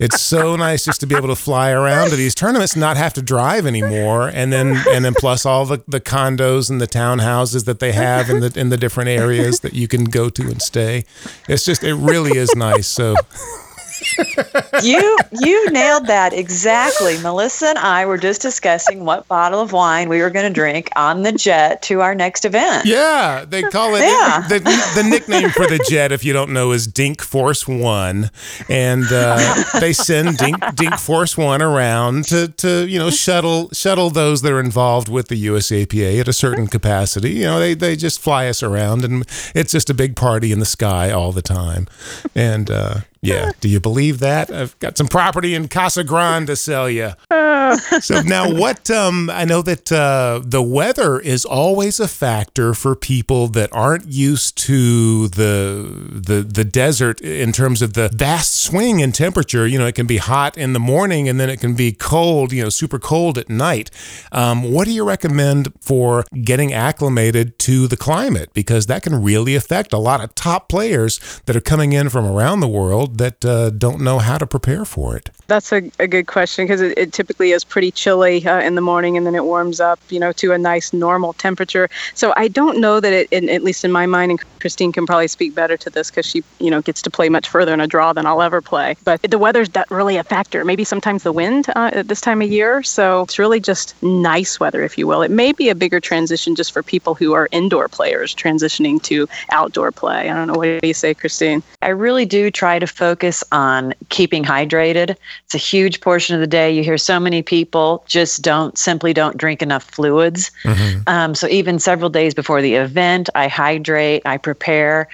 It's 0.00 0.20
so 0.20 0.56
nice 0.56 0.86
just 0.86 1.00
to 1.00 1.06
be 1.06 1.14
able 1.14 1.28
to 1.28 1.36
fly 1.36 1.70
around 1.70 2.08
to 2.08 2.16
these 2.16 2.34
tournaments 2.34 2.72
and 2.72 2.80
not 2.80 2.96
have 2.96 3.12
to 3.14 3.22
drive 3.22 3.66
anymore. 3.66 4.28
And 4.32 4.50
then 4.50 4.82
and 4.88 5.04
then 5.04 5.12
plus 5.12 5.44
all 5.44 5.66
the, 5.66 5.82
the 5.86 6.00
condos 6.00 6.70
and 6.70 6.80
the 6.80 6.86
townhouses 6.86 7.66
that 7.66 7.80
they 7.80 7.92
have 7.92 8.30
in 8.30 8.40
the 8.40 8.50
in 8.58 8.70
the 8.70 8.78
different 8.78 9.10
areas 9.10 9.60
that 9.60 9.74
you 9.74 9.86
can 9.86 10.04
go 10.04 10.30
to 10.30 10.42
and 10.44 10.62
stay. 10.62 11.04
It's 11.50 11.66
just 11.66 11.84
it 11.84 11.94
really 11.94 12.38
is 12.38 12.54
nice. 12.56 12.86
So 12.86 13.14
you 14.82 15.18
you 15.40 15.70
nailed 15.70 16.06
that 16.06 16.32
exactly. 16.32 17.18
Melissa 17.18 17.68
and 17.68 17.78
I 17.78 18.06
were 18.06 18.18
just 18.18 18.42
discussing 18.42 19.04
what 19.04 19.26
bottle 19.28 19.60
of 19.60 19.72
wine 19.72 20.08
we 20.08 20.20
were 20.20 20.30
going 20.30 20.46
to 20.46 20.52
drink 20.52 20.90
on 20.96 21.22
the 21.22 21.32
jet 21.32 21.82
to 21.82 22.00
our 22.00 22.14
next 22.14 22.44
event. 22.44 22.86
Yeah, 22.86 23.44
they 23.46 23.62
call 23.62 23.94
it 23.94 24.00
yeah. 24.00 24.46
the, 24.48 24.58
the 24.58 25.08
nickname 25.08 25.50
for 25.50 25.66
the 25.66 25.84
jet. 25.88 26.12
If 26.12 26.24
you 26.24 26.32
don't 26.32 26.52
know, 26.52 26.72
is 26.72 26.86
Dink 26.86 27.22
Force 27.22 27.66
One, 27.66 28.30
and 28.68 29.04
uh, 29.10 29.64
they 29.80 29.92
send 29.92 30.36
Dink 30.38 30.58
Dink 30.74 30.98
Force 30.98 31.36
One 31.36 31.62
around 31.62 32.24
to 32.26 32.48
to 32.48 32.86
you 32.86 32.98
know 32.98 33.10
shuttle 33.10 33.70
shuttle 33.72 34.10
those 34.10 34.42
that 34.42 34.52
are 34.52 34.60
involved 34.60 35.08
with 35.08 35.28
the 35.28 35.46
USAPA 35.46 36.20
at 36.20 36.28
a 36.28 36.32
certain 36.32 36.66
capacity. 36.66 37.30
You 37.30 37.44
know, 37.44 37.58
they 37.58 37.74
they 37.74 37.96
just 37.96 38.20
fly 38.20 38.48
us 38.48 38.62
around, 38.62 39.04
and 39.04 39.26
it's 39.54 39.72
just 39.72 39.90
a 39.90 39.94
big 39.94 40.16
party 40.16 40.52
in 40.52 40.58
the 40.58 40.66
sky 40.66 41.10
all 41.10 41.32
the 41.32 41.42
time, 41.42 41.86
and. 42.34 42.70
Uh, 42.70 43.00
yeah. 43.22 43.52
Do 43.60 43.68
you 43.68 43.80
believe 43.80 44.18
that? 44.20 44.50
I've 44.50 44.78
got 44.78 44.96
some 44.96 45.06
property 45.06 45.54
in 45.54 45.68
Casa 45.68 46.02
Grande 46.02 46.46
to 46.46 46.56
sell 46.56 46.88
you. 46.88 47.12
so 48.00 48.22
now, 48.22 48.50
what? 48.50 48.90
Um, 48.90 49.28
I 49.28 49.44
know 49.44 49.60
that 49.60 49.92
uh, 49.92 50.40
the 50.42 50.62
weather 50.62 51.20
is 51.20 51.44
always 51.44 52.00
a 52.00 52.08
factor 52.08 52.72
for 52.72 52.96
people 52.96 53.46
that 53.48 53.70
aren't 53.72 54.08
used 54.08 54.56
to 54.58 55.28
the 55.28 56.10
the 56.10 56.42
the 56.42 56.64
desert 56.64 57.20
in 57.20 57.52
terms 57.52 57.82
of 57.82 57.92
the 57.92 58.08
vast 58.08 58.54
swing 58.62 59.00
in 59.00 59.12
temperature. 59.12 59.66
You 59.66 59.78
know, 59.78 59.86
it 59.86 59.94
can 59.94 60.06
be 60.06 60.16
hot 60.16 60.56
in 60.56 60.72
the 60.72 60.80
morning 60.80 61.28
and 61.28 61.38
then 61.38 61.50
it 61.50 61.60
can 61.60 61.74
be 61.74 61.92
cold. 61.92 62.52
You 62.52 62.64
know, 62.64 62.68
super 62.70 62.98
cold 62.98 63.36
at 63.36 63.50
night. 63.50 63.90
Um, 64.32 64.72
what 64.72 64.86
do 64.86 64.92
you 64.92 65.04
recommend 65.04 65.74
for 65.80 66.24
getting 66.42 66.72
acclimated 66.72 67.58
to 67.60 67.86
the 67.86 67.98
climate? 67.98 68.50
Because 68.54 68.86
that 68.86 69.02
can 69.02 69.22
really 69.22 69.54
affect 69.54 69.92
a 69.92 69.98
lot 69.98 70.24
of 70.24 70.34
top 70.34 70.70
players 70.70 71.42
that 71.44 71.54
are 71.54 71.60
coming 71.60 71.92
in 71.92 72.08
from 72.08 72.24
around 72.24 72.60
the 72.60 72.68
world 72.68 73.09
that 73.18 73.44
uh, 73.44 73.70
don't 73.70 74.00
know 74.00 74.18
how 74.18 74.38
to 74.38 74.46
prepare 74.46 74.84
for 74.84 75.16
it? 75.16 75.30
That's 75.50 75.72
a, 75.72 75.90
a 75.98 76.06
good 76.06 76.28
question 76.28 76.64
because 76.64 76.80
it, 76.80 76.96
it, 76.96 77.12
typically 77.12 77.50
is 77.50 77.64
pretty 77.64 77.90
chilly 77.90 78.46
uh, 78.46 78.60
in 78.60 78.76
the 78.76 78.80
morning 78.80 79.16
and 79.16 79.26
then 79.26 79.34
it 79.34 79.44
warms 79.44 79.80
up, 79.80 79.98
you 80.08 80.20
know, 80.20 80.30
to 80.34 80.52
a 80.52 80.58
nice 80.58 80.92
normal 80.92 81.32
temperature. 81.32 81.90
So 82.14 82.32
I 82.36 82.46
don't 82.46 82.80
know 82.80 83.00
that 83.00 83.12
it, 83.12 83.28
in, 83.32 83.48
at 83.48 83.64
least 83.64 83.84
in 83.84 83.90
my 83.90 84.06
mind, 84.06 84.30
and 84.30 84.40
Christine 84.60 84.92
can 84.92 85.06
probably 85.06 85.26
speak 85.26 85.52
better 85.52 85.76
to 85.76 85.90
this 85.90 86.08
because 86.08 86.24
she, 86.24 86.44
you 86.60 86.70
know, 86.70 86.80
gets 86.80 87.02
to 87.02 87.10
play 87.10 87.28
much 87.28 87.48
further 87.48 87.74
in 87.74 87.80
a 87.80 87.88
draw 87.88 88.12
than 88.12 88.26
I'll 88.26 88.42
ever 88.42 88.60
play. 88.60 88.94
But 89.02 89.22
the 89.22 89.38
weather's 89.38 89.74
not 89.74 89.90
really 89.90 90.16
a 90.18 90.22
factor. 90.22 90.64
Maybe 90.64 90.84
sometimes 90.84 91.24
the 91.24 91.32
wind 91.32 91.68
uh, 91.74 91.90
at 91.94 92.06
this 92.06 92.20
time 92.20 92.42
of 92.42 92.48
year. 92.48 92.84
So 92.84 93.22
it's 93.22 93.38
really 93.38 93.58
just 93.58 94.00
nice 94.04 94.60
weather, 94.60 94.84
if 94.84 94.96
you 94.96 95.08
will. 95.08 95.22
It 95.22 95.32
may 95.32 95.50
be 95.50 95.68
a 95.68 95.74
bigger 95.74 95.98
transition 95.98 96.54
just 96.54 96.70
for 96.72 96.84
people 96.84 97.16
who 97.16 97.32
are 97.32 97.48
indoor 97.50 97.88
players 97.88 98.36
transitioning 98.36 99.02
to 99.02 99.28
outdoor 99.50 99.90
play. 99.90 100.30
I 100.30 100.34
don't 100.34 100.46
know. 100.46 100.54
What 100.54 100.80
do 100.80 100.86
you 100.86 100.94
say, 100.94 101.12
Christine? 101.12 101.60
I 101.82 101.88
really 101.88 102.24
do 102.24 102.52
try 102.52 102.78
to 102.78 102.86
focus 102.86 103.42
on 103.50 103.94
keeping 104.10 104.44
hydrated. 104.44 105.16
It's 105.44 105.54
a 105.54 105.58
huge 105.58 106.00
portion 106.00 106.34
of 106.34 106.40
the 106.40 106.46
day. 106.46 106.70
You 106.70 106.82
hear 106.82 106.98
so 106.98 107.18
many 107.18 107.42
people 107.42 108.04
just 108.06 108.42
don't 108.42 108.76
simply 108.78 109.12
don't 109.12 109.36
drink 109.36 109.62
enough 109.62 109.84
fluids. 109.84 110.50
Mm-hmm. 110.62 111.02
Um, 111.06 111.34
so 111.34 111.46
even 111.48 111.78
several 111.78 112.10
days 112.10 112.34
before 112.34 112.62
the 112.62 112.74
event, 112.74 113.28
I 113.34 113.48
hydrate, 113.48 114.22
I 114.24 114.36
prepare 114.36 115.08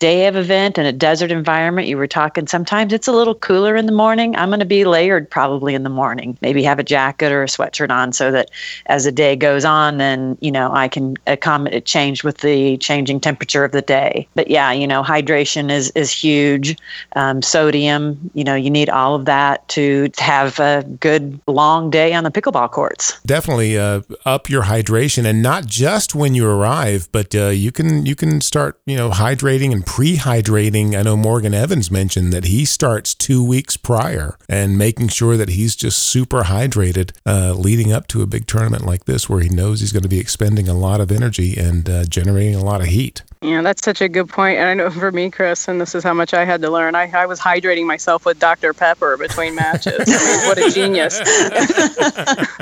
day 0.00 0.26
of 0.26 0.34
event 0.34 0.78
in 0.78 0.86
a 0.86 0.92
desert 0.92 1.30
environment, 1.30 1.86
you 1.86 1.96
were 1.96 2.06
talking 2.06 2.46
sometimes 2.46 2.92
it's 2.92 3.06
a 3.06 3.12
little 3.12 3.34
cooler 3.34 3.76
in 3.76 3.86
the 3.86 3.92
morning. 3.92 4.34
I'm 4.34 4.48
going 4.48 4.60
to 4.60 4.66
be 4.66 4.84
layered 4.84 5.30
probably 5.30 5.74
in 5.74 5.84
the 5.84 5.90
morning, 5.90 6.36
maybe 6.40 6.62
have 6.64 6.78
a 6.78 6.82
jacket 6.82 7.30
or 7.30 7.42
a 7.42 7.46
sweatshirt 7.46 7.90
on 7.90 8.12
so 8.12 8.30
that 8.32 8.50
as 8.86 9.04
the 9.04 9.12
day 9.12 9.36
goes 9.36 9.64
on, 9.64 9.98
then, 9.98 10.38
you 10.40 10.50
know, 10.50 10.72
I 10.72 10.88
can 10.88 11.16
accommodate 11.26 11.84
change 11.84 12.24
with 12.24 12.38
the 12.38 12.78
changing 12.78 13.20
temperature 13.20 13.62
of 13.62 13.72
the 13.72 13.82
day. 13.82 14.26
But 14.34 14.48
yeah, 14.48 14.72
you 14.72 14.86
know, 14.86 15.02
hydration 15.02 15.70
is, 15.70 15.90
is 15.90 16.10
huge. 16.10 16.76
Um, 17.14 17.42
sodium, 17.42 18.30
you 18.34 18.42
know, 18.42 18.54
you 18.54 18.70
need 18.70 18.88
all 18.88 19.14
of 19.14 19.26
that 19.26 19.68
to 19.68 20.10
have 20.18 20.58
a 20.58 20.82
good 20.98 21.38
long 21.46 21.90
day 21.90 22.14
on 22.14 22.24
the 22.24 22.30
pickleball 22.30 22.70
courts. 22.70 23.20
Definitely 23.26 23.78
uh, 23.78 24.00
up 24.24 24.48
your 24.48 24.62
hydration 24.62 25.26
and 25.26 25.42
not 25.42 25.66
just 25.66 26.14
when 26.14 26.34
you 26.34 26.48
arrive, 26.48 27.08
but 27.12 27.34
uh, 27.34 27.48
you 27.48 27.70
can 27.70 28.06
you 28.06 28.14
can 28.14 28.40
start, 28.40 28.80
you 28.86 28.96
know, 28.96 29.10
hydrating 29.10 29.72
and 29.72 29.84
pre-hydrating. 29.90 30.96
I 30.96 31.02
know 31.02 31.16
Morgan 31.16 31.52
Evans 31.52 31.90
mentioned 31.90 32.32
that 32.32 32.44
he 32.44 32.64
starts 32.64 33.12
2 33.12 33.44
weeks 33.44 33.76
prior 33.76 34.38
and 34.48 34.78
making 34.78 35.08
sure 35.08 35.36
that 35.36 35.48
he's 35.48 35.74
just 35.74 35.98
super 35.98 36.44
hydrated 36.44 37.10
uh, 37.26 37.54
leading 37.54 37.92
up 37.92 38.06
to 38.06 38.22
a 38.22 38.26
big 38.26 38.46
tournament 38.46 38.86
like 38.86 39.06
this 39.06 39.28
where 39.28 39.40
he 39.40 39.48
knows 39.48 39.80
he's 39.80 39.90
going 39.90 40.04
to 40.04 40.08
be 40.08 40.20
expending 40.20 40.68
a 40.68 40.74
lot 40.74 41.00
of 41.00 41.10
energy 41.10 41.56
and 41.56 41.90
uh, 41.90 42.04
generating 42.04 42.54
a 42.54 42.64
lot 42.64 42.80
of 42.80 42.86
heat. 42.86 43.24
Yeah, 43.42 43.62
that's 43.62 43.82
such 43.82 44.02
a 44.02 44.08
good 44.10 44.28
point. 44.28 44.58
And 44.58 44.68
I 44.68 44.74
know 44.74 44.90
for 44.90 45.10
me, 45.10 45.30
Chris, 45.30 45.66
and 45.66 45.80
this 45.80 45.94
is 45.94 46.04
how 46.04 46.12
much 46.12 46.34
I 46.34 46.44
had 46.44 46.60
to 46.60 46.68
learn. 46.70 46.94
I, 46.94 47.10
I 47.10 47.24
was 47.24 47.40
hydrating 47.40 47.86
myself 47.86 48.26
with 48.26 48.38
Dr. 48.38 48.74
Pepper 48.74 49.16
between 49.16 49.54
matches. 49.54 49.94
I 50.06 50.36
mean, 50.36 50.46
what 50.46 50.58
a 50.58 50.70
genius! 50.70 51.18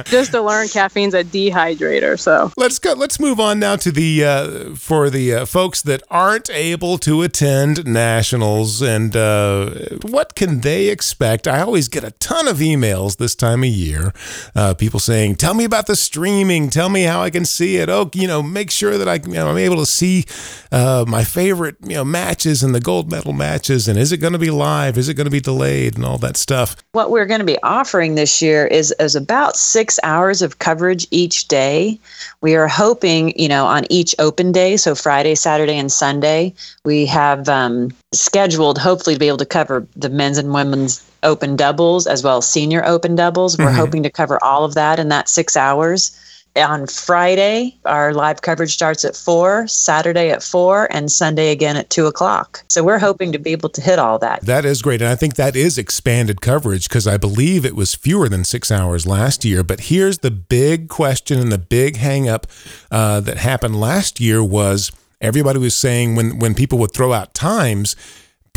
Just 0.09 0.31
to 0.31 0.41
learn 0.41 0.69
caffeine's 0.69 1.15
a 1.15 1.25
dehydrator. 1.25 2.17
So 2.17 2.53
let's 2.57 2.79
go. 2.79 2.93
Let's 2.93 3.19
move 3.19 3.41
on 3.41 3.59
now 3.59 3.75
to 3.75 3.91
the 3.91 4.25
uh, 4.25 4.75
for 4.77 5.11
the 5.11 5.35
uh, 5.35 5.47
folks 5.47 5.83
that 5.83 6.05
aren't 6.13 6.49
able 6.51 6.97
to 6.99 7.23
attend 7.23 7.85
nationals 7.85 8.81
and 8.81 9.17
uh, 9.17 9.71
what 10.03 10.37
can 10.37 10.61
they 10.61 10.91
expect? 10.91 11.49
I 11.49 11.61
always 11.61 11.89
get 11.89 12.05
a 12.05 12.13
ton 12.13 12.47
of 12.47 12.59
emails 12.59 13.17
this 13.17 13.35
time 13.35 13.65
of 13.65 13.71
year. 13.71 14.13
Uh, 14.55 14.75
people 14.75 15.01
saying, 15.01 15.37
"Tell 15.37 15.55
me 15.55 15.65
about 15.65 15.89
the 15.89 15.97
streaming. 15.97 16.71
Tell 16.71 16.89
me 16.89 17.03
how 17.03 17.21
I 17.21 17.31
can 17.31 17.45
see 17.45 17.79
it. 17.79 17.89
Oh, 17.89 18.09
you 18.15 18.29
know, 18.29 18.45
make 18.45 18.71
sure 18.71 18.97
that 18.97 19.09
I, 19.09 19.15
you 19.15 19.35
know, 19.35 19.49
I'm 19.49 19.59
able 19.59 19.79
to 19.79 19.87
see." 19.87 20.25
Uh, 20.71 21.05
my 21.09 21.25
favorite 21.25 21.77
you 21.83 21.95
know 21.95 22.05
matches 22.05 22.63
and 22.63 22.75
the 22.75 22.81
gold 22.81 23.11
medal 23.11 23.33
matches 23.33 23.89
and 23.89 23.99
is 23.99 24.13
it 24.13 24.19
going 24.19 24.33
to 24.33 24.39
be 24.39 24.51
live? 24.51 24.97
Is 24.97 25.09
it 25.09 25.15
going 25.15 25.27
to 25.27 25.31
be 25.31 25.41
delayed 25.41 25.97
and 25.97 26.05
all 26.05 26.19
that 26.19 26.37
stuff. 26.37 26.77
What 26.93 27.11
we're 27.11 27.27
going 27.27 27.41
to 27.41 27.47
be 27.47 27.61
offering 27.63 28.15
this 28.15 28.43
year 28.43 28.67
is 28.67 28.95
is 28.99 29.15
about 29.15 29.57
six 29.57 29.99
hours 30.03 30.43
of 30.43 30.59
coverage 30.59 31.07
each 31.11 31.49
day. 31.49 31.99
We 32.41 32.55
are 32.55 32.69
hoping 32.69 33.39
you 33.39 33.49
know 33.49 33.67
on 33.67 33.85
each 33.91 34.15
open 34.19 34.53
day 34.53 34.77
so 34.77 34.95
friday 34.95 35.35
saturday 35.35 35.77
and 35.77 35.91
sunday 35.91 36.55
we 36.85 37.07
have 37.07 37.49
um, 37.49 37.91
scheduled 38.13 38.79
hopefully 38.79 39.15
to 39.15 39.21
be 39.21 39.29
able 39.29 39.39
to 39.39 39.47
cover 39.47 39.87
the 39.97 40.09
men's 40.09 40.39
and 40.39 40.53
women's 40.53 41.05
open 41.23 41.57
doubles 41.57 42.07
as 42.07 42.23
well 42.23 42.39
as 42.39 42.49
senior 42.49 42.85
open 42.85 43.17
doubles. 43.17 43.59
We're 43.59 43.67
mm-hmm. 43.67 43.77
hoping 43.77 44.03
to 44.05 44.11
cover 44.11 44.43
all 44.43 44.65
of 44.65 44.75
that 44.75 44.99
in 44.99 45.09
that 45.09 45.29
six 45.29 45.57
hours 45.57 46.17
on 46.63 46.87
Friday, 46.87 47.77
our 47.85 48.13
live 48.13 48.43
coverage 48.43 48.73
starts 48.73 49.05
at 49.05 49.17
four, 49.17 49.67
Saturday 49.69 50.31
at 50.31 50.43
four, 50.43 50.89
and 50.91 51.11
Sunday 51.11 51.51
again 51.51 51.77
at 51.77 51.91
two 51.91 52.07
o'clock. 52.07 52.65
So 52.69 52.83
we're 52.83 52.99
hoping 52.99 53.33
to 53.33 53.39
be 53.39 53.53
able 53.53 53.69
to 53.71 53.81
hit 53.81 53.99
all 53.99 54.19
that. 54.19 54.43
That 54.43 54.65
is 54.65 54.83
great. 54.83 55.01
And 55.01 55.11
I 55.11 55.17
think 55.17 55.35
that 55.37 55.57
is 55.57 55.79
expanded 55.79 56.41
coverage 56.41 56.89
because 56.89 57.07
I 57.07 57.17
believe 57.17 57.65
it 57.65 57.77
was 57.77 57.95
fewer 57.95 58.29
than 58.29 58.45
six 58.45 58.71
hours 58.71 59.07
last 59.07 59.45
year. 59.45 59.63
But 59.63 59.81
here's 59.81 60.19
the 60.19 60.31
big 60.31 60.89
question 60.89 61.39
and 61.39 61.53
the 61.53 61.59
big 61.59 61.97
hangup 61.97 62.45
uh, 62.91 63.21
that 63.21 63.39
happened 63.39 63.81
last 63.81 64.21
year 64.21 64.43
was 64.43 64.93
everybody 65.21 65.59
was 65.59 65.77
saying 65.77 66.17
when, 66.17 66.39
when 66.39 66.55
people 66.55 66.79
would 66.79 66.93
throw 66.93 67.13
out 67.13 67.35
times, 67.35 67.97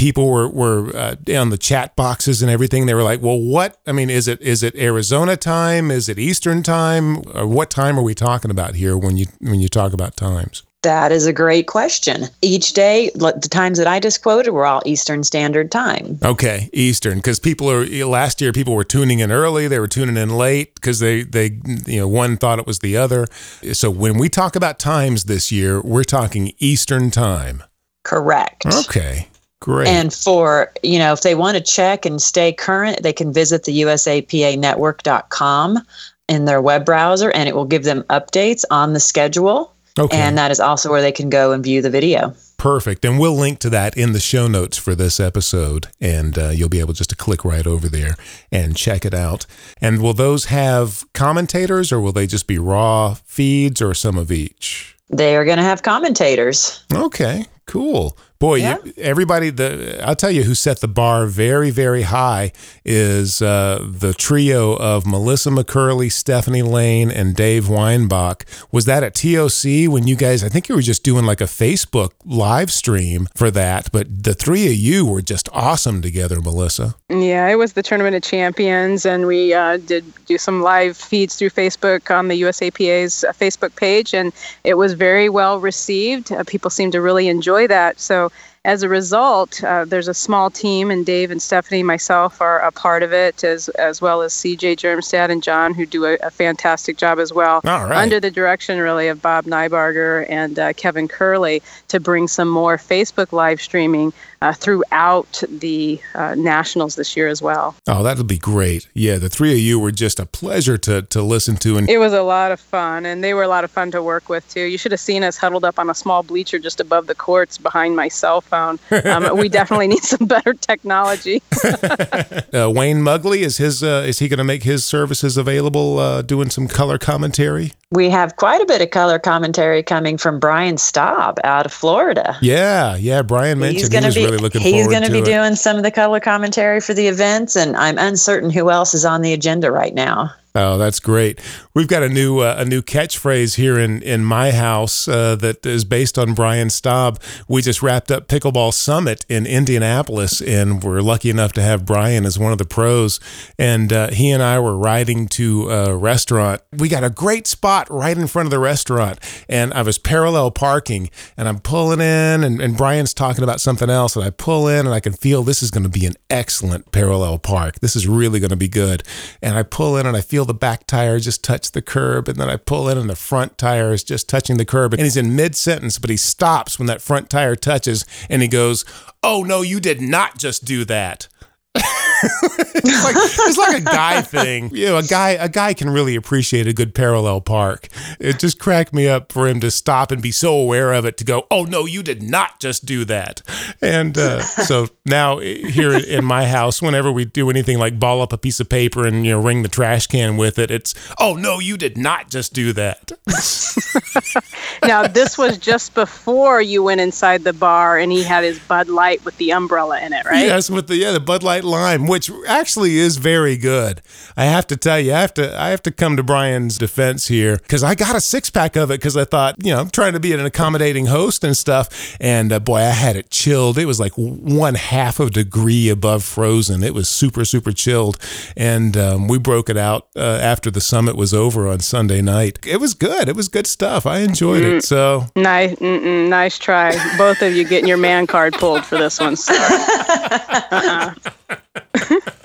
people 0.02 0.32
were 0.32 0.50
were 0.50 0.96
uh, 0.96 1.16
on 1.38 1.52
the 1.52 1.60
chat 1.60 1.96
boxes 1.96 2.42
and 2.42 2.50
everything. 2.50 2.88
They 2.88 2.96
were 2.96 3.04
like, 3.04 3.22
"Well, 3.22 3.40
what? 3.40 3.80
I 3.86 3.92
mean, 3.92 4.10
is 4.10 4.28
it 4.28 4.42
is 4.42 4.64
it 4.64 4.76
Arizona 4.76 5.38
time? 5.38 5.92
Is 5.92 6.10
it 6.10 6.18
Eastern 6.18 6.64
time? 6.64 7.20
Or 7.36 7.46
what 7.46 7.70
time 7.70 8.00
are 8.00 8.02
we 8.02 8.16
talking 8.16 8.50
about 8.50 8.74
here 8.74 8.98
when 8.98 9.16
you 9.18 9.28
when 9.40 9.60
you 9.60 9.70
talk 9.70 9.94
about 9.94 10.18
times?" 10.18 10.64
That 10.82 11.12
is 11.12 11.28
a 11.28 11.34
great 11.34 11.68
question. 11.68 12.26
Each 12.42 12.74
day, 12.74 13.12
the 13.14 13.48
times 13.52 13.78
that 13.78 13.86
I 13.86 14.00
just 14.00 14.24
quoted 14.24 14.50
were 14.50 14.66
all 14.66 14.82
Eastern 14.84 15.24
Standard 15.24 15.72
Time. 15.72 16.18
Okay, 16.24 16.72
Eastern, 16.74 17.20
because 17.20 17.40
people 17.40 17.70
are 17.70 17.86
last 18.04 18.42
year 18.42 18.52
people 18.52 18.74
were 18.74 18.84
tuning 18.84 19.20
in 19.20 19.32
early, 19.32 19.68
they 19.68 19.78
were 19.78 19.88
tuning 19.88 20.18
in 20.18 20.36
late 20.36 20.74
because 20.74 20.98
they 20.98 21.22
they 21.22 21.60
you 21.86 22.00
know 22.00 22.08
one 22.08 22.38
thought 22.38 22.58
it 22.58 22.66
was 22.66 22.80
the 22.80 22.98
other. 22.98 23.28
So 23.74 23.92
when 23.92 24.18
we 24.18 24.30
talk 24.30 24.56
about 24.56 24.80
times 24.80 25.26
this 25.26 25.52
year, 25.52 25.80
we're 25.80 26.04
talking 26.04 26.54
Eastern 26.58 27.12
Time. 27.12 27.62
Correct. 28.02 28.66
Okay. 28.66 29.28
Great. 29.62 29.88
And 29.88 30.14
for, 30.14 30.72
you 30.84 31.00
know, 31.00 31.14
if 31.14 31.22
they 31.22 31.36
want 31.36 31.56
to 31.56 31.64
check 31.64 32.06
and 32.06 32.22
stay 32.22 32.52
current, 32.52 33.04
they 33.04 33.14
can 33.14 33.32
visit 33.32 33.64
the 33.64 33.82
usapanetwork.com 33.82 35.80
in 36.28 36.46
their 36.46 36.62
web 36.62 36.84
browser 36.86 37.32
and 37.32 37.48
it 37.48 37.56
will 37.56 37.66
give 37.66 37.84
them 37.84 38.04
updates 38.04 38.66
on 38.72 38.94
the 38.94 39.00
schedule. 39.00 39.74
Okay. 40.00 40.18
And 40.18 40.38
that 40.38 40.52
is 40.52 40.60
also 40.60 40.90
where 40.90 41.02
they 41.02 41.12
can 41.12 41.30
go 41.30 41.52
and 41.52 41.64
view 41.64 41.82
the 41.82 41.90
video. 41.90 42.34
Perfect. 42.58 43.06
And 43.06 43.20
we'll 43.20 43.36
link 43.36 43.60
to 43.60 43.70
that 43.72 43.98
in 43.98 44.14
the 44.14 44.20
show 44.20 44.48
notes 44.48 44.78
for 44.78 44.96
this 44.96 45.20
episode. 45.20 45.88
And 46.00 46.38
uh, 46.40 46.50
you'll 46.50 46.70
be 46.70 46.80
able 46.80 46.94
just 46.94 47.10
to 47.12 47.16
click 47.16 47.44
right 47.44 47.68
over 47.68 47.90
there 47.90 48.16
and 48.52 48.76
check 48.76 49.04
it 49.06 49.14
out. 49.14 49.46
And 49.80 50.02
will 50.02 50.14
those 50.14 50.46
have 50.46 51.04
commentators 51.14 51.92
or 51.92 52.00
will 52.00 52.14
they 52.14 52.26
just 52.26 52.48
be 52.48 52.58
raw 52.58 53.16
feeds 53.26 53.82
or 53.82 53.94
some 53.94 54.18
of 54.18 54.32
each? 54.32 54.96
They 55.10 55.36
are 55.36 55.44
going 55.44 55.58
to 55.58 55.64
have 55.64 55.84
commentators. 55.84 56.84
Okay, 56.94 57.46
cool. 57.66 58.18
Boy, 58.42 58.56
yeah. 58.56 58.78
you, 58.84 58.94
everybody, 58.98 59.52
the 59.52 60.02
I'll 60.04 60.16
tell 60.16 60.32
you 60.32 60.42
who 60.42 60.56
set 60.56 60.80
the 60.80 60.88
bar 60.88 61.28
very, 61.28 61.70
very 61.70 62.02
high 62.02 62.54
is 62.84 63.40
uh, 63.40 63.88
the 63.88 64.16
trio 64.16 64.76
of 64.78 65.06
Melissa 65.06 65.52
McCurley, 65.52 66.12
Stephanie 66.12 66.64
Lane, 66.64 67.12
and 67.12 67.36
Dave 67.36 67.70
Weinbach. 67.70 68.46
Was 68.72 68.86
that 68.86 69.04
at 69.04 69.14
TOC 69.14 69.92
when 69.94 70.08
you 70.08 70.16
guys? 70.16 70.44
I 70.44 70.50
think 70.50 70.70
you 70.70 70.76
were 70.76 70.82
just 70.82 71.04
doing 71.04 71.24
like 71.24 71.40
a 71.40 71.44
Facebook 71.44 72.14
live 72.26 72.72
stream 72.72 73.28
for 73.36 73.52
that, 73.52 73.92
but 73.92 74.24
the 74.24 74.34
three 74.34 74.66
of 74.66 74.74
you 74.74 75.06
were 75.06 75.22
just 75.22 75.48
awesome 75.54 76.02
together, 76.02 76.42
Melissa. 76.42 76.96
Yeah, 77.10 77.48
it 77.48 77.60
was 77.60 77.74
the 77.74 77.84
Tournament 77.84 78.16
of 78.16 78.24
Champions, 78.24 79.06
and 79.06 79.28
we 79.28 79.54
uh, 79.54 79.78
did 79.78 80.04
do 80.26 80.40
some 80.40 80.64
live 80.64 80.98
feeds 80.98 81.36
through 81.36 81.52
Facebook 81.52 82.10
on 82.10 82.28
the 82.28 82.42
USAPA's 82.42 83.24
uh, 83.24 83.34
Facebook 83.34 83.76
page, 83.76 84.16
and 84.16 84.34
it 84.64 84.76
was 84.76 84.94
very 84.94 85.30
well 85.30 85.60
received. 85.60 86.32
Uh, 86.32 86.44
people 86.44 86.72
seemed 86.72 86.94
to 86.94 87.02
really 87.02 87.28
enjoy 87.28 87.68
that. 87.68 88.00
So 88.00 88.31
as 88.64 88.84
a 88.84 88.90
result, 88.90 89.64
uh, 89.64 89.86
there's 89.86 90.08
a 90.08 90.14
small 90.14 90.52
team, 90.52 90.92
and 90.92 91.04
Dave 91.04 91.32
and 91.32 91.42
Stephanie, 91.42 91.82
myself, 91.82 92.42
are 92.42 92.60
a 92.60 92.72
part 92.72 93.02
of 93.02 93.12
it, 93.12 93.44
as 93.44 93.70
as 93.70 94.02
well 94.02 94.22
as 94.22 94.34
CJ 94.34 94.78
Germstad 94.78 95.32
and 95.32 95.42
John, 95.42 95.74
who 95.74 95.88
do 95.88 96.06
a, 96.06 96.14
a 96.22 96.30
fantastic 96.30 96.98
job 96.98 97.18
as 97.18 97.34
well, 97.34 97.62
under 97.64 98.20
the 98.20 98.30
direction 98.30 98.78
really 98.80 99.08
of 99.08 99.20
Bob 99.20 99.46
Nybarger 99.46 100.30
and 100.30 100.60
uh, 100.60 100.74
Kevin 100.74 101.08
Curley, 101.08 101.64
to 101.88 102.00
bring 102.00 102.28
some 102.28 102.50
more 102.50 102.78
Facebook 102.78 103.32
live 103.32 103.60
streaming 103.60 104.14
uh, 104.42 104.54
throughout 104.54 105.44
the 105.50 106.00
uh, 106.16 106.36
nationals 106.36 106.96
this 106.96 107.16
year 107.16 107.28
as 107.28 107.42
well. 107.42 107.76
Oh, 107.88 108.04
that'll 108.04 108.24
be 108.24 108.38
great! 108.38 108.88
Yeah, 108.94 109.18
the 109.18 109.30
three 109.30 109.52
of 109.54 109.60
you 109.60 109.80
were 109.80 109.92
just 109.92 110.20
a 110.20 110.26
pleasure 110.26 110.78
to 110.80 111.04
to 111.04 111.22
listen 111.22 111.58
to, 111.58 111.78
and 111.78 111.90
it 111.90 111.98
was 111.98 112.14
a 112.14 112.24
lot 112.24 112.52
of 112.52 112.60
fun, 112.60 113.06
and 113.06 113.24
they 113.24 113.34
were 113.34 113.44
a 113.44 113.48
lot 113.48 113.64
of 113.64 113.72
fun 113.72 113.92
to 113.92 114.02
work 114.02 114.30
with 114.30 114.48
too. 114.50 114.62
You 114.62 114.78
should 114.78 114.92
have 114.92 115.02
seen 115.02 115.24
us 115.24 115.38
huddled 115.38 115.66
up 115.66 115.80
on 115.80 115.90
a 115.90 115.96
small 115.96 116.24
bleacher 116.24 116.60
just 116.60 116.80
above 116.80 117.08
the 117.08 117.16
courts 117.16 117.58
behind 117.58 117.96
my 117.96 118.08
cell 118.08 118.42
phone. 118.42 118.80
Um, 119.06 119.38
we 119.38 119.50
definitely 119.62 119.88
need 119.88 120.04
some 120.04 120.28
better 120.28 120.54
technology. 120.54 121.42
uh, 121.64 122.72
Wayne 122.74 123.02
Mugley 123.02 123.40
is 123.40 123.58
his. 123.58 123.84
Uh, 123.84 124.04
is 124.08 124.20
he 124.20 124.28
going 124.28 124.40
to 124.40 124.44
make 124.44 124.64
his 124.64 124.86
services 124.86 125.38
available, 125.38 126.00
uh, 126.00 126.22
doing 126.22 126.50
some 126.50 126.68
color 126.68 126.98
commentary? 126.98 127.74
We 127.92 128.10
have 128.10 128.38
quite 128.38 128.62
a 128.62 128.66
bit 128.66 128.82
of 128.82 128.92
color 128.92 129.20
commentary 129.20 129.84
coming 129.84 130.18
from 130.18 130.40
Brian 130.40 130.78
Staub 130.78 131.40
out 131.44 131.66
of 131.66 131.74
Florida. 131.74 132.38
Yeah, 132.42 132.96
yeah. 132.96 133.22
Brian 133.22 133.60
mentioned 133.60 133.94
he's 133.94 134.16
he 134.16 134.24
was 134.24 134.31
be, 134.31 134.31
really 134.32 134.42
looking 134.42 134.62
he's 134.62 134.88
going 134.88 135.04
to 135.04 135.12
be 135.12 135.22
doing 135.22 135.56
some 135.56 135.78
of 135.78 135.84
the 135.84 135.92
color 135.92 136.20
commentary 136.20 136.80
for 136.80 136.94
the 136.94 137.08
events, 137.08 137.56
and 137.56 137.76
I'm 137.76 137.98
uncertain 137.98 138.50
who 138.50 138.72
else 138.72 138.94
is 138.94 139.06
on 139.06 139.22
the 139.22 139.34
agenda 139.34 139.72
right 139.72 139.94
now. 139.94 140.34
Oh, 140.54 140.78
that's 140.78 141.00
great. 141.00 141.40
We've 141.74 141.88
got 141.88 142.04
a 142.04 142.10
new 142.10 142.40
uh, 142.40 142.56
a 142.58 142.66
new 142.66 142.82
catchphrase 142.82 143.56
here 143.56 143.80
in 143.80 144.02
in 144.02 144.26
my 144.26 144.52
house 144.52 145.08
uh, 145.08 145.36
that 145.38 145.66
is 145.66 145.86
based 145.86 146.20
on 146.20 146.34
Brian 146.34 146.70
Staub. 146.70 147.22
We 147.48 147.62
just 147.62 147.82
wrapped 147.82 148.12
up 148.12 148.28
Pickleball 148.28 148.74
Summit 148.74 149.26
in 149.30 149.46
Indianapolis, 149.46 150.42
and 150.42 150.84
we're 150.84 151.00
lucky 151.02 151.30
enough 151.30 151.54
to 151.54 151.62
have 151.62 151.86
Brian 151.86 152.26
as 152.26 152.38
one 152.38 152.52
of 152.52 152.58
the 152.58 152.66
pros. 152.66 153.22
And 153.58 153.94
uh, 153.94 154.10
he 154.10 154.30
and 154.30 154.44
I 154.44 154.60
were 154.60 154.76
riding 154.76 155.30
to 155.30 155.70
a 155.70 155.96
restaurant. 155.96 156.62
We 156.74 156.90
got 156.90 157.06
a 157.06 157.10
great 157.10 157.48
spot 157.48 157.90
right 157.90 158.18
in 158.18 158.28
front 158.28 158.48
of 158.48 158.52
the 158.52 158.60
restaurant, 158.60 159.20
and 159.48 159.74
I 159.74 159.84
was 159.84 159.98
parallel 159.98 160.52
parking, 160.52 161.10
and 161.38 161.48
I'm 161.48 161.60
pulling 161.60 162.02
in, 162.02 162.44
and, 162.44 162.62
and 162.62 162.76
Brian's 162.76 163.14
talking 163.14 163.44
about 163.46 163.62
something 163.62 163.90
else, 163.90 164.18
and 164.18 164.26
I 164.26 164.32
pull 164.32 164.68
in, 164.68 164.86
and 164.86 164.94
I 164.94 165.00
can 165.00 165.14
feel 165.14 165.44
this 165.44 165.64
is 165.64 165.72
going 165.72 165.84
to 165.84 165.90
be 165.90 166.06
an 166.06 166.16
excellent 166.30 166.92
parallel 166.92 167.40
park. 167.40 167.80
This 167.80 167.96
is 167.96 168.06
really 168.06 168.42
going 168.42 168.50
to 168.50 168.58
be 168.58 168.68
good. 168.68 169.04
And 169.42 169.58
I 169.58 169.64
pull 169.64 169.96
in, 169.96 170.06
and 170.06 170.18
I 170.18 170.22
feel 170.22 170.41
feel 170.42 170.46
the 170.48 170.54
back 170.56 170.88
tire 170.88 171.20
just 171.20 171.44
touch 171.44 171.72
the 171.72 171.84
curb, 171.84 172.28
and 172.28 172.38
then 172.38 172.50
I 172.50 172.56
pull 172.56 172.90
in, 172.90 172.98
and 172.98 173.08
the 173.08 173.16
front 173.16 173.60
tire 173.60 173.94
is 173.94 174.04
just 174.04 174.28
touching 174.28 174.58
the 174.58 174.66
curb. 174.66 174.92
And 174.92 175.04
he's 175.04 175.16
in 175.16 175.36
mid 175.36 175.56
sentence, 175.56 176.00
but 176.00 176.10
he 176.10 176.18
stops 176.18 176.80
when 176.80 176.88
that 176.88 177.00
front 177.00 177.30
tire 177.30 177.56
touches, 177.56 178.08
and 178.28 178.42
he 178.42 178.48
goes, 178.48 178.84
"Oh 179.22 179.44
no, 179.44 179.62
you 179.62 179.80
did 179.80 180.02
not 180.02 180.40
just 180.40 180.66
do 180.66 180.84
that." 180.86 181.28
it's 182.76 183.04
like 183.04 183.16
it's 183.18 183.58
like 183.58 183.82
a 183.82 183.84
guy 183.84 184.22
thing. 184.22 184.70
You 184.74 184.88
know, 184.88 184.98
a 184.98 185.04
guy 185.04 185.32
a 185.32 185.50
guy 185.50 185.74
can 185.74 185.90
really 185.90 186.16
appreciate 186.16 186.68
a 186.68 186.74
good 186.74 186.94
parallel 186.94 187.42
park. 187.42 187.88
It 188.20 188.40
just 188.40 188.60
cracked 188.60 188.94
me 188.94 189.08
up 189.08 189.32
for 189.32 189.48
him 189.48 189.60
to 189.62 189.72
stop 189.72 190.12
and 190.12 190.22
be 190.22 190.32
so 190.32 190.54
aware 190.54 190.94
of 190.94 191.06
it 191.06 191.18
to 191.18 191.24
go, 191.24 191.48
"Oh 191.52 191.64
no, 191.64 191.86
you 191.86 192.04
did 192.04 192.24
not 192.24 192.60
just 192.60 192.86
do 192.86 193.06
that." 193.06 193.42
And 193.82 194.18
uh, 194.18 194.42
so 194.42 194.88
now 195.06 195.40
here 195.40 195.94
in 195.94 196.26
my 196.26 196.48
house, 196.48 196.82
whenever 196.82 197.12
we 197.12 197.26
do 197.26 197.50
anything 197.50 197.78
like 197.78 198.00
ball 198.00 198.22
up 198.22 198.34
a 198.34 198.38
piece 198.38 198.60
of 198.60 198.70
paper 198.70 199.06
and 199.06 199.26
you 199.26 199.32
know 199.32 199.42
ring 199.42 199.64
the 199.64 199.70
trash 199.70 200.08
can 200.08 200.38
with 200.38 200.58
it, 200.58 200.72
it's, 200.72 200.94
"Oh 201.20 201.36
no, 201.36 201.60
you 201.60 201.78
did 201.78 201.98
not 201.98 202.30
just 202.30 202.54
do 202.54 202.74
that." 202.74 203.12
now 204.86 205.08
this 205.08 205.38
was 205.38 205.58
just 205.58 205.94
before 205.94 206.62
you 206.62 206.84
went 206.84 207.02
inside 207.02 207.44
the 207.44 207.54
bar 207.54 207.98
and 207.98 208.12
he 208.12 208.24
had 208.24 208.44
his 208.44 208.60
Bud 208.60 208.88
Light 208.88 209.24
with 209.26 209.38
the 209.38 209.52
umbrella 209.52 210.00
in 210.00 210.14
it, 210.14 210.26
right? 210.26 210.46
Yes, 210.46 210.70
with 210.70 210.88
the 210.88 210.96
yeah 210.96 211.12
the 211.12 211.20
Bud 211.20 211.44
Light 211.44 211.64
Lime, 211.64 212.08
which 212.08 212.32
actually 212.48 212.61
is 212.62 213.18
very 213.18 213.58
good. 213.58 214.02
I 214.38 214.46
have 214.46 214.68
to 214.68 214.78
tell 214.78 215.00
you, 215.00 215.14
I 215.14 215.22
have 215.22 215.34
to 215.36 215.60
I 215.60 215.70
have 215.70 215.82
to 215.84 215.92
come 215.92 216.16
to 216.18 216.24
Brian's 216.24 216.78
defense 216.78 217.28
here 217.28 217.58
because 217.58 217.84
I 217.84 217.96
got 217.96 218.16
a 218.16 218.22
six 218.22 218.50
pack 218.50 218.76
of 218.76 218.92
it 218.92 219.00
because 219.00 219.18
I 219.18 219.26
thought 219.26 219.56
you 219.64 219.72
know 219.72 219.80
I'm 219.80 219.90
trying 219.90 220.14
to 220.14 220.20
be 220.20 220.32
an 220.34 220.40
accommodating 220.46 221.08
host 221.08 221.44
and 221.44 221.58
stuff, 221.58 222.16
and 222.20 222.54
uh, 222.54 222.60
boy, 222.60 222.78
I 222.78 222.92
had 222.92 223.16
it 223.16 223.30
chilled. 223.32 223.78
It 223.78 223.86
was 223.86 224.00
like 224.00 224.14
one 224.14 224.76
half 224.76 225.20
of 225.20 225.28
a 225.28 225.32
degree 225.32 225.90
above 225.90 226.24
frozen. 226.24 226.84
It 226.84 226.94
was 226.94 227.10
super 227.10 227.46
super 227.46 227.72
chilled, 227.72 228.18
and 228.56 228.96
um, 228.96 229.28
we 229.28 229.40
broke 229.40 229.70
it 229.70 229.78
out 229.78 230.08
uh, 230.16 230.20
after 230.20 230.70
the 230.70 230.82
summit 230.82 231.16
was 231.16 231.34
over 231.34 231.68
on 231.68 231.80
Sunday 231.80 232.22
night. 232.22 232.60
It 232.66 232.80
was 232.80 232.94
good. 232.94 233.28
It 233.28 233.36
was 233.36 233.48
good 233.48 233.68
stuff. 233.68 234.06
I 234.06 234.20
enjoyed 234.20 234.64
mm. 234.64 234.78
it. 234.78 234.84
So 234.84 235.26
nice, 235.36 235.80
nice 235.82 236.60
try. 236.60 236.92
Both 237.18 237.42
of 237.42 237.54
you 237.54 237.64
getting 237.64 237.88
your 237.88 237.98
man 237.98 238.28
card 238.28 238.54
pulled 238.54 238.86
for 238.86 238.98
this 238.98 239.20
one. 239.20 239.36
uh-uh. 239.50 241.14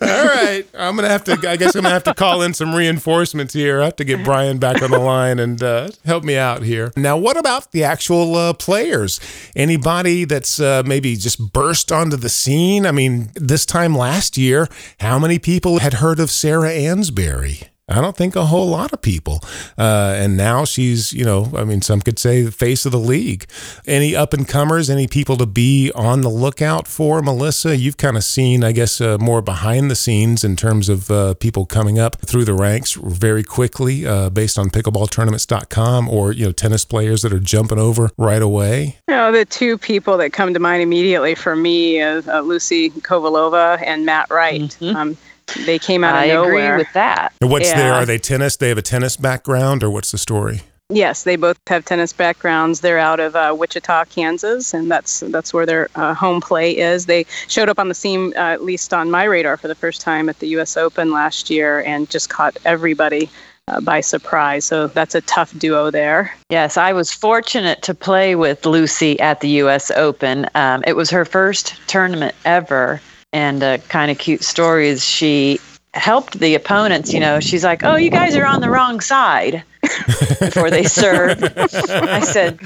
All 0.00 0.24
right, 0.26 0.64
I'm 0.78 0.96
gonna 0.96 1.08
have 1.08 1.24
to. 1.24 1.32
I 1.48 1.56
guess 1.56 1.74
I'm 1.74 1.82
gonna 1.82 1.94
have 1.94 2.04
to 2.04 2.14
call 2.14 2.42
in 2.42 2.52
some 2.52 2.74
reinforcements 2.74 3.54
here. 3.54 3.80
I 3.80 3.86
have 3.86 3.96
to 3.96 4.04
get 4.04 4.22
Brian 4.24 4.58
back 4.58 4.82
on 4.82 4.90
the 4.90 4.98
line 4.98 5.38
and 5.38 5.62
uh, 5.62 5.90
help 6.04 6.24
me 6.24 6.36
out 6.36 6.62
here. 6.62 6.92
Now, 6.96 7.16
what 7.16 7.36
about 7.38 7.72
the 7.72 7.82
actual 7.84 8.34
uh, 8.36 8.52
players? 8.52 9.18
Anybody 9.56 10.24
that's 10.24 10.60
uh, 10.60 10.82
maybe 10.84 11.16
just 11.16 11.52
burst 11.52 11.90
onto 11.90 12.16
the 12.16 12.28
scene? 12.28 12.84
I 12.84 12.92
mean, 12.92 13.30
this 13.34 13.64
time 13.64 13.94
last 13.96 14.36
year, 14.36 14.68
how 15.00 15.18
many 15.18 15.38
people 15.38 15.78
had 15.78 15.94
heard 15.94 16.20
of 16.20 16.30
Sarah 16.30 16.70
Ansboury? 16.70 17.69
I 17.90 18.00
don't 18.00 18.16
think 18.16 18.36
a 18.36 18.46
whole 18.46 18.68
lot 18.68 18.92
of 18.92 19.02
people. 19.02 19.40
Uh, 19.76 20.14
and 20.16 20.36
now 20.36 20.64
she's, 20.64 21.12
you 21.12 21.24
know, 21.24 21.50
I 21.56 21.64
mean, 21.64 21.82
some 21.82 22.00
could 22.00 22.18
say 22.18 22.42
the 22.42 22.52
face 22.52 22.86
of 22.86 22.92
the 22.92 22.98
league. 22.98 23.46
Any 23.86 24.14
up 24.14 24.32
and 24.32 24.46
comers, 24.46 24.88
any 24.88 25.06
people 25.06 25.36
to 25.38 25.46
be 25.46 25.90
on 25.94 26.20
the 26.20 26.28
lookout 26.28 26.86
for, 26.86 27.20
Melissa? 27.22 27.76
You've 27.76 27.96
kind 27.96 28.16
of 28.16 28.24
seen, 28.24 28.62
I 28.62 28.72
guess, 28.72 29.00
uh, 29.00 29.18
more 29.18 29.42
behind 29.42 29.90
the 29.90 29.96
scenes 29.96 30.44
in 30.44 30.56
terms 30.56 30.88
of 30.88 31.10
uh, 31.10 31.34
people 31.34 31.66
coming 31.66 31.98
up 31.98 32.16
through 32.20 32.44
the 32.44 32.54
ranks 32.54 32.92
very 32.92 33.42
quickly 33.42 34.06
uh, 34.06 34.30
based 34.30 34.58
on 34.58 34.70
pickleballtournaments.com 34.70 36.08
or, 36.08 36.32
you 36.32 36.46
know, 36.46 36.52
tennis 36.52 36.84
players 36.84 37.22
that 37.22 37.32
are 37.32 37.40
jumping 37.40 37.78
over 37.78 38.10
right 38.16 38.42
away. 38.42 38.98
You 39.08 39.14
know, 39.14 39.32
the 39.32 39.44
two 39.44 39.78
people 39.78 40.16
that 40.18 40.32
come 40.32 40.54
to 40.54 40.60
mind 40.60 40.82
immediately 40.82 41.34
for 41.34 41.56
me 41.56 42.00
is 42.00 42.28
uh, 42.28 42.40
Lucy 42.40 42.90
Kovalova 42.90 43.82
and 43.84 44.06
Matt 44.06 44.30
Wright. 44.30 44.60
Mm-hmm. 44.60 44.96
Um, 44.96 45.16
they 45.66 45.78
came 45.78 46.04
out 46.04 46.14
of 46.16 46.22
I 46.22 46.28
nowhere. 46.28 46.74
agree 46.74 46.84
with 46.84 46.92
that. 46.94 47.32
And 47.40 47.50
what's 47.50 47.68
yeah. 47.68 47.76
their? 47.76 47.92
Are 47.94 48.06
they 48.06 48.18
tennis? 48.18 48.56
They 48.56 48.68
have 48.68 48.78
a 48.78 48.82
tennis 48.82 49.16
background, 49.16 49.82
or 49.82 49.90
what's 49.90 50.10
the 50.10 50.18
story? 50.18 50.62
Yes, 50.90 51.22
they 51.22 51.36
both 51.36 51.56
have 51.68 51.84
tennis 51.84 52.12
backgrounds. 52.12 52.80
They're 52.80 52.98
out 52.98 53.20
of 53.20 53.36
uh, 53.36 53.54
Wichita, 53.56 54.06
Kansas, 54.06 54.74
and 54.74 54.90
that's 54.90 55.20
that's 55.20 55.54
where 55.54 55.64
their 55.64 55.88
uh, 55.94 56.14
home 56.14 56.40
play 56.40 56.76
is. 56.76 57.06
They 57.06 57.26
showed 57.46 57.68
up 57.68 57.78
on 57.78 57.88
the 57.88 57.94
scene, 57.94 58.34
uh, 58.36 58.40
at 58.40 58.64
least 58.64 58.92
on 58.92 59.10
my 59.10 59.24
radar, 59.24 59.56
for 59.56 59.68
the 59.68 59.74
first 59.76 60.00
time 60.00 60.28
at 60.28 60.40
the 60.40 60.48
U.S. 60.48 60.76
Open 60.76 61.12
last 61.12 61.48
year, 61.48 61.82
and 61.84 62.10
just 62.10 62.28
caught 62.28 62.56
everybody 62.64 63.30
uh, 63.68 63.80
by 63.80 64.00
surprise. 64.00 64.64
So 64.64 64.88
that's 64.88 65.14
a 65.14 65.20
tough 65.22 65.56
duo 65.58 65.90
there. 65.92 66.34
Yes, 66.48 66.76
I 66.76 66.92
was 66.92 67.12
fortunate 67.12 67.82
to 67.82 67.94
play 67.94 68.34
with 68.34 68.66
Lucy 68.66 69.18
at 69.20 69.40
the 69.40 69.48
U.S. 69.48 69.92
Open. 69.92 70.48
Um, 70.56 70.82
it 70.86 70.96
was 70.96 71.08
her 71.10 71.24
first 71.24 71.74
tournament 71.86 72.34
ever, 72.44 73.00
and 73.32 73.62
a 73.62 73.78
kind 73.88 74.10
of 74.10 74.18
cute 74.18 74.42
story 74.42 74.88
is 74.88 75.04
she 75.04 75.60
helped 75.94 76.38
the 76.38 76.54
opponents. 76.54 77.12
You 77.12 77.20
know, 77.20 77.40
she's 77.40 77.64
like, 77.64 77.84
"Oh, 77.84 77.96
you 77.96 78.10
guys 78.10 78.36
are 78.36 78.46
on 78.46 78.60
the 78.60 78.70
wrong 78.70 79.00
side." 79.00 79.64
before 80.40 80.70
they 80.70 80.84
serve. 80.84 81.42
I 81.42 82.20
said, 82.20 82.60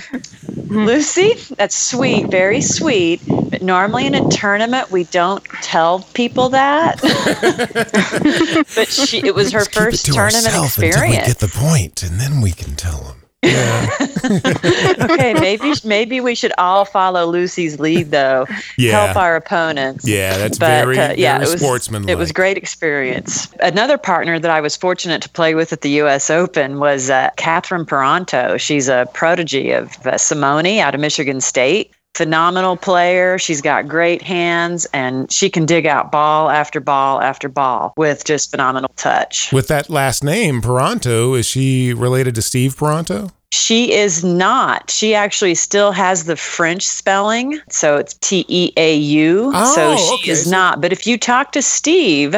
Lucy, 0.67 1.35
that's 1.55 1.77
sweet, 1.77 2.27
very 2.27 2.61
sweet. 2.61 3.21
But 3.27 3.63
normally 3.63 4.07
in 4.07 4.15
a 4.15 4.29
tournament, 4.31 4.91
we 4.91 5.05
don't 5.05 5.45
tell 5.63 6.01
people 6.15 6.51
that. 6.51 7.01
but 8.75 8.89
she, 8.89 9.19
it 9.25 9.35
was 9.35 9.53
her 9.53 9.65
first 9.65 10.07
tournament 10.07 10.55
experience. 10.65 11.29
Get 11.29 11.39
the 11.39 11.49
point, 11.49 12.03
and 12.03 12.21
then 12.21 12.41
we 12.41 12.51
can 12.53 12.75
tell 12.75 13.01
them. 13.01 13.24
Yeah. 13.45 13.89
okay, 15.11 15.35
maybe 15.35 15.73
maybe 15.85 16.21
we 16.21 16.35
should 16.35 16.53
all 16.59 16.85
follow 16.85 17.27
Lucy's 17.27 17.79
lead 17.79 18.11
though. 18.11 18.47
Yeah. 18.79 19.05
Help 19.05 19.17
our 19.17 19.37
opponents. 19.37 20.07
Yeah, 20.07 20.37
that's 20.37 20.59
but, 20.59 20.67
very, 20.67 20.99
uh, 20.99 21.15
yeah, 21.17 21.39
very 21.39 21.49
it 21.49 21.53
was, 21.53 21.61
sportsmanlike. 21.61 22.11
It 22.11 22.17
was 22.17 22.33
great 22.33 22.57
experience. 22.57 23.49
Another 23.61 23.99
partner 23.99 24.39
that 24.39 24.51
I 24.51 24.61
was 24.61 24.77
fortunate 24.77 25.23
to 25.23 25.29
play 25.29 25.55
with 25.55 25.73
at 25.73 25.83
the 25.83 25.91
U.S. 25.91 26.31
Open 26.31 26.79
was 26.79 27.11
uh, 27.11 27.31
Catherine 27.37 27.85
Parenteau. 27.85 28.59
She's 28.59 28.89
a 28.89 29.07
protege 29.13 29.73
of 29.73 30.07
uh, 30.07 30.19
Simone 30.19 30.79
out 30.79 30.95
of 30.95 31.01
Michigan 31.01 31.41
State 31.41 31.93
phenomenal 32.15 32.77
player. 32.77 33.39
She's 33.39 33.61
got 33.61 33.89
great 33.89 34.23
hands 34.23 34.87
and 34.93 35.31
she 35.31 35.51
can 35.51 35.67
dig 35.67 35.87
out 35.87 36.13
ball 36.13 36.51
after 36.51 36.81
ball 36.81 37.21
after 37.21 37.49
ball 37.49 37.93
with 37.97 38.25
just 38.25 38.51
phenomenal 38.51 38.91
touch. 38.97 39.53
With 39.53 39.69
that 39.69 39.91
last 39.91 40.23
name, 40.25 40.63
Parenteau, 40.63 41.39
is 41.39 41.47
she 41.47 41.93
related 41.93 42.35
to 42.37 42.43
Steve 42.43 42.77
Paranto? 42.77 43.33
She 43.53 43.93
is 43.93 44.25
not. 44.25 44.91
She 44.91 45.15
actually 45.15 45.55
still 45.55 45.93
has 45.93 46.25
the 46.25 46.35
French 46.35 46.85
spelling. 46.85 47.61
So 47.69 47.97
it's 47.97 48.15
T 48.15 48.45
E 48.49 48.73
A 48.77 48.97
U. 48.97 49.53
Oh, 49.55 49.75
so 49.75 49.97
she 49.97 50.23
okay. 50.23 50.31
is 50.33 50.51
not. 50.51 50.81
But 50.81 50.93
if 50.93 51.07
you 51.07 51.17
talk 51.17 51.53
to 51.53 51.63
Steve, 51.63 52.35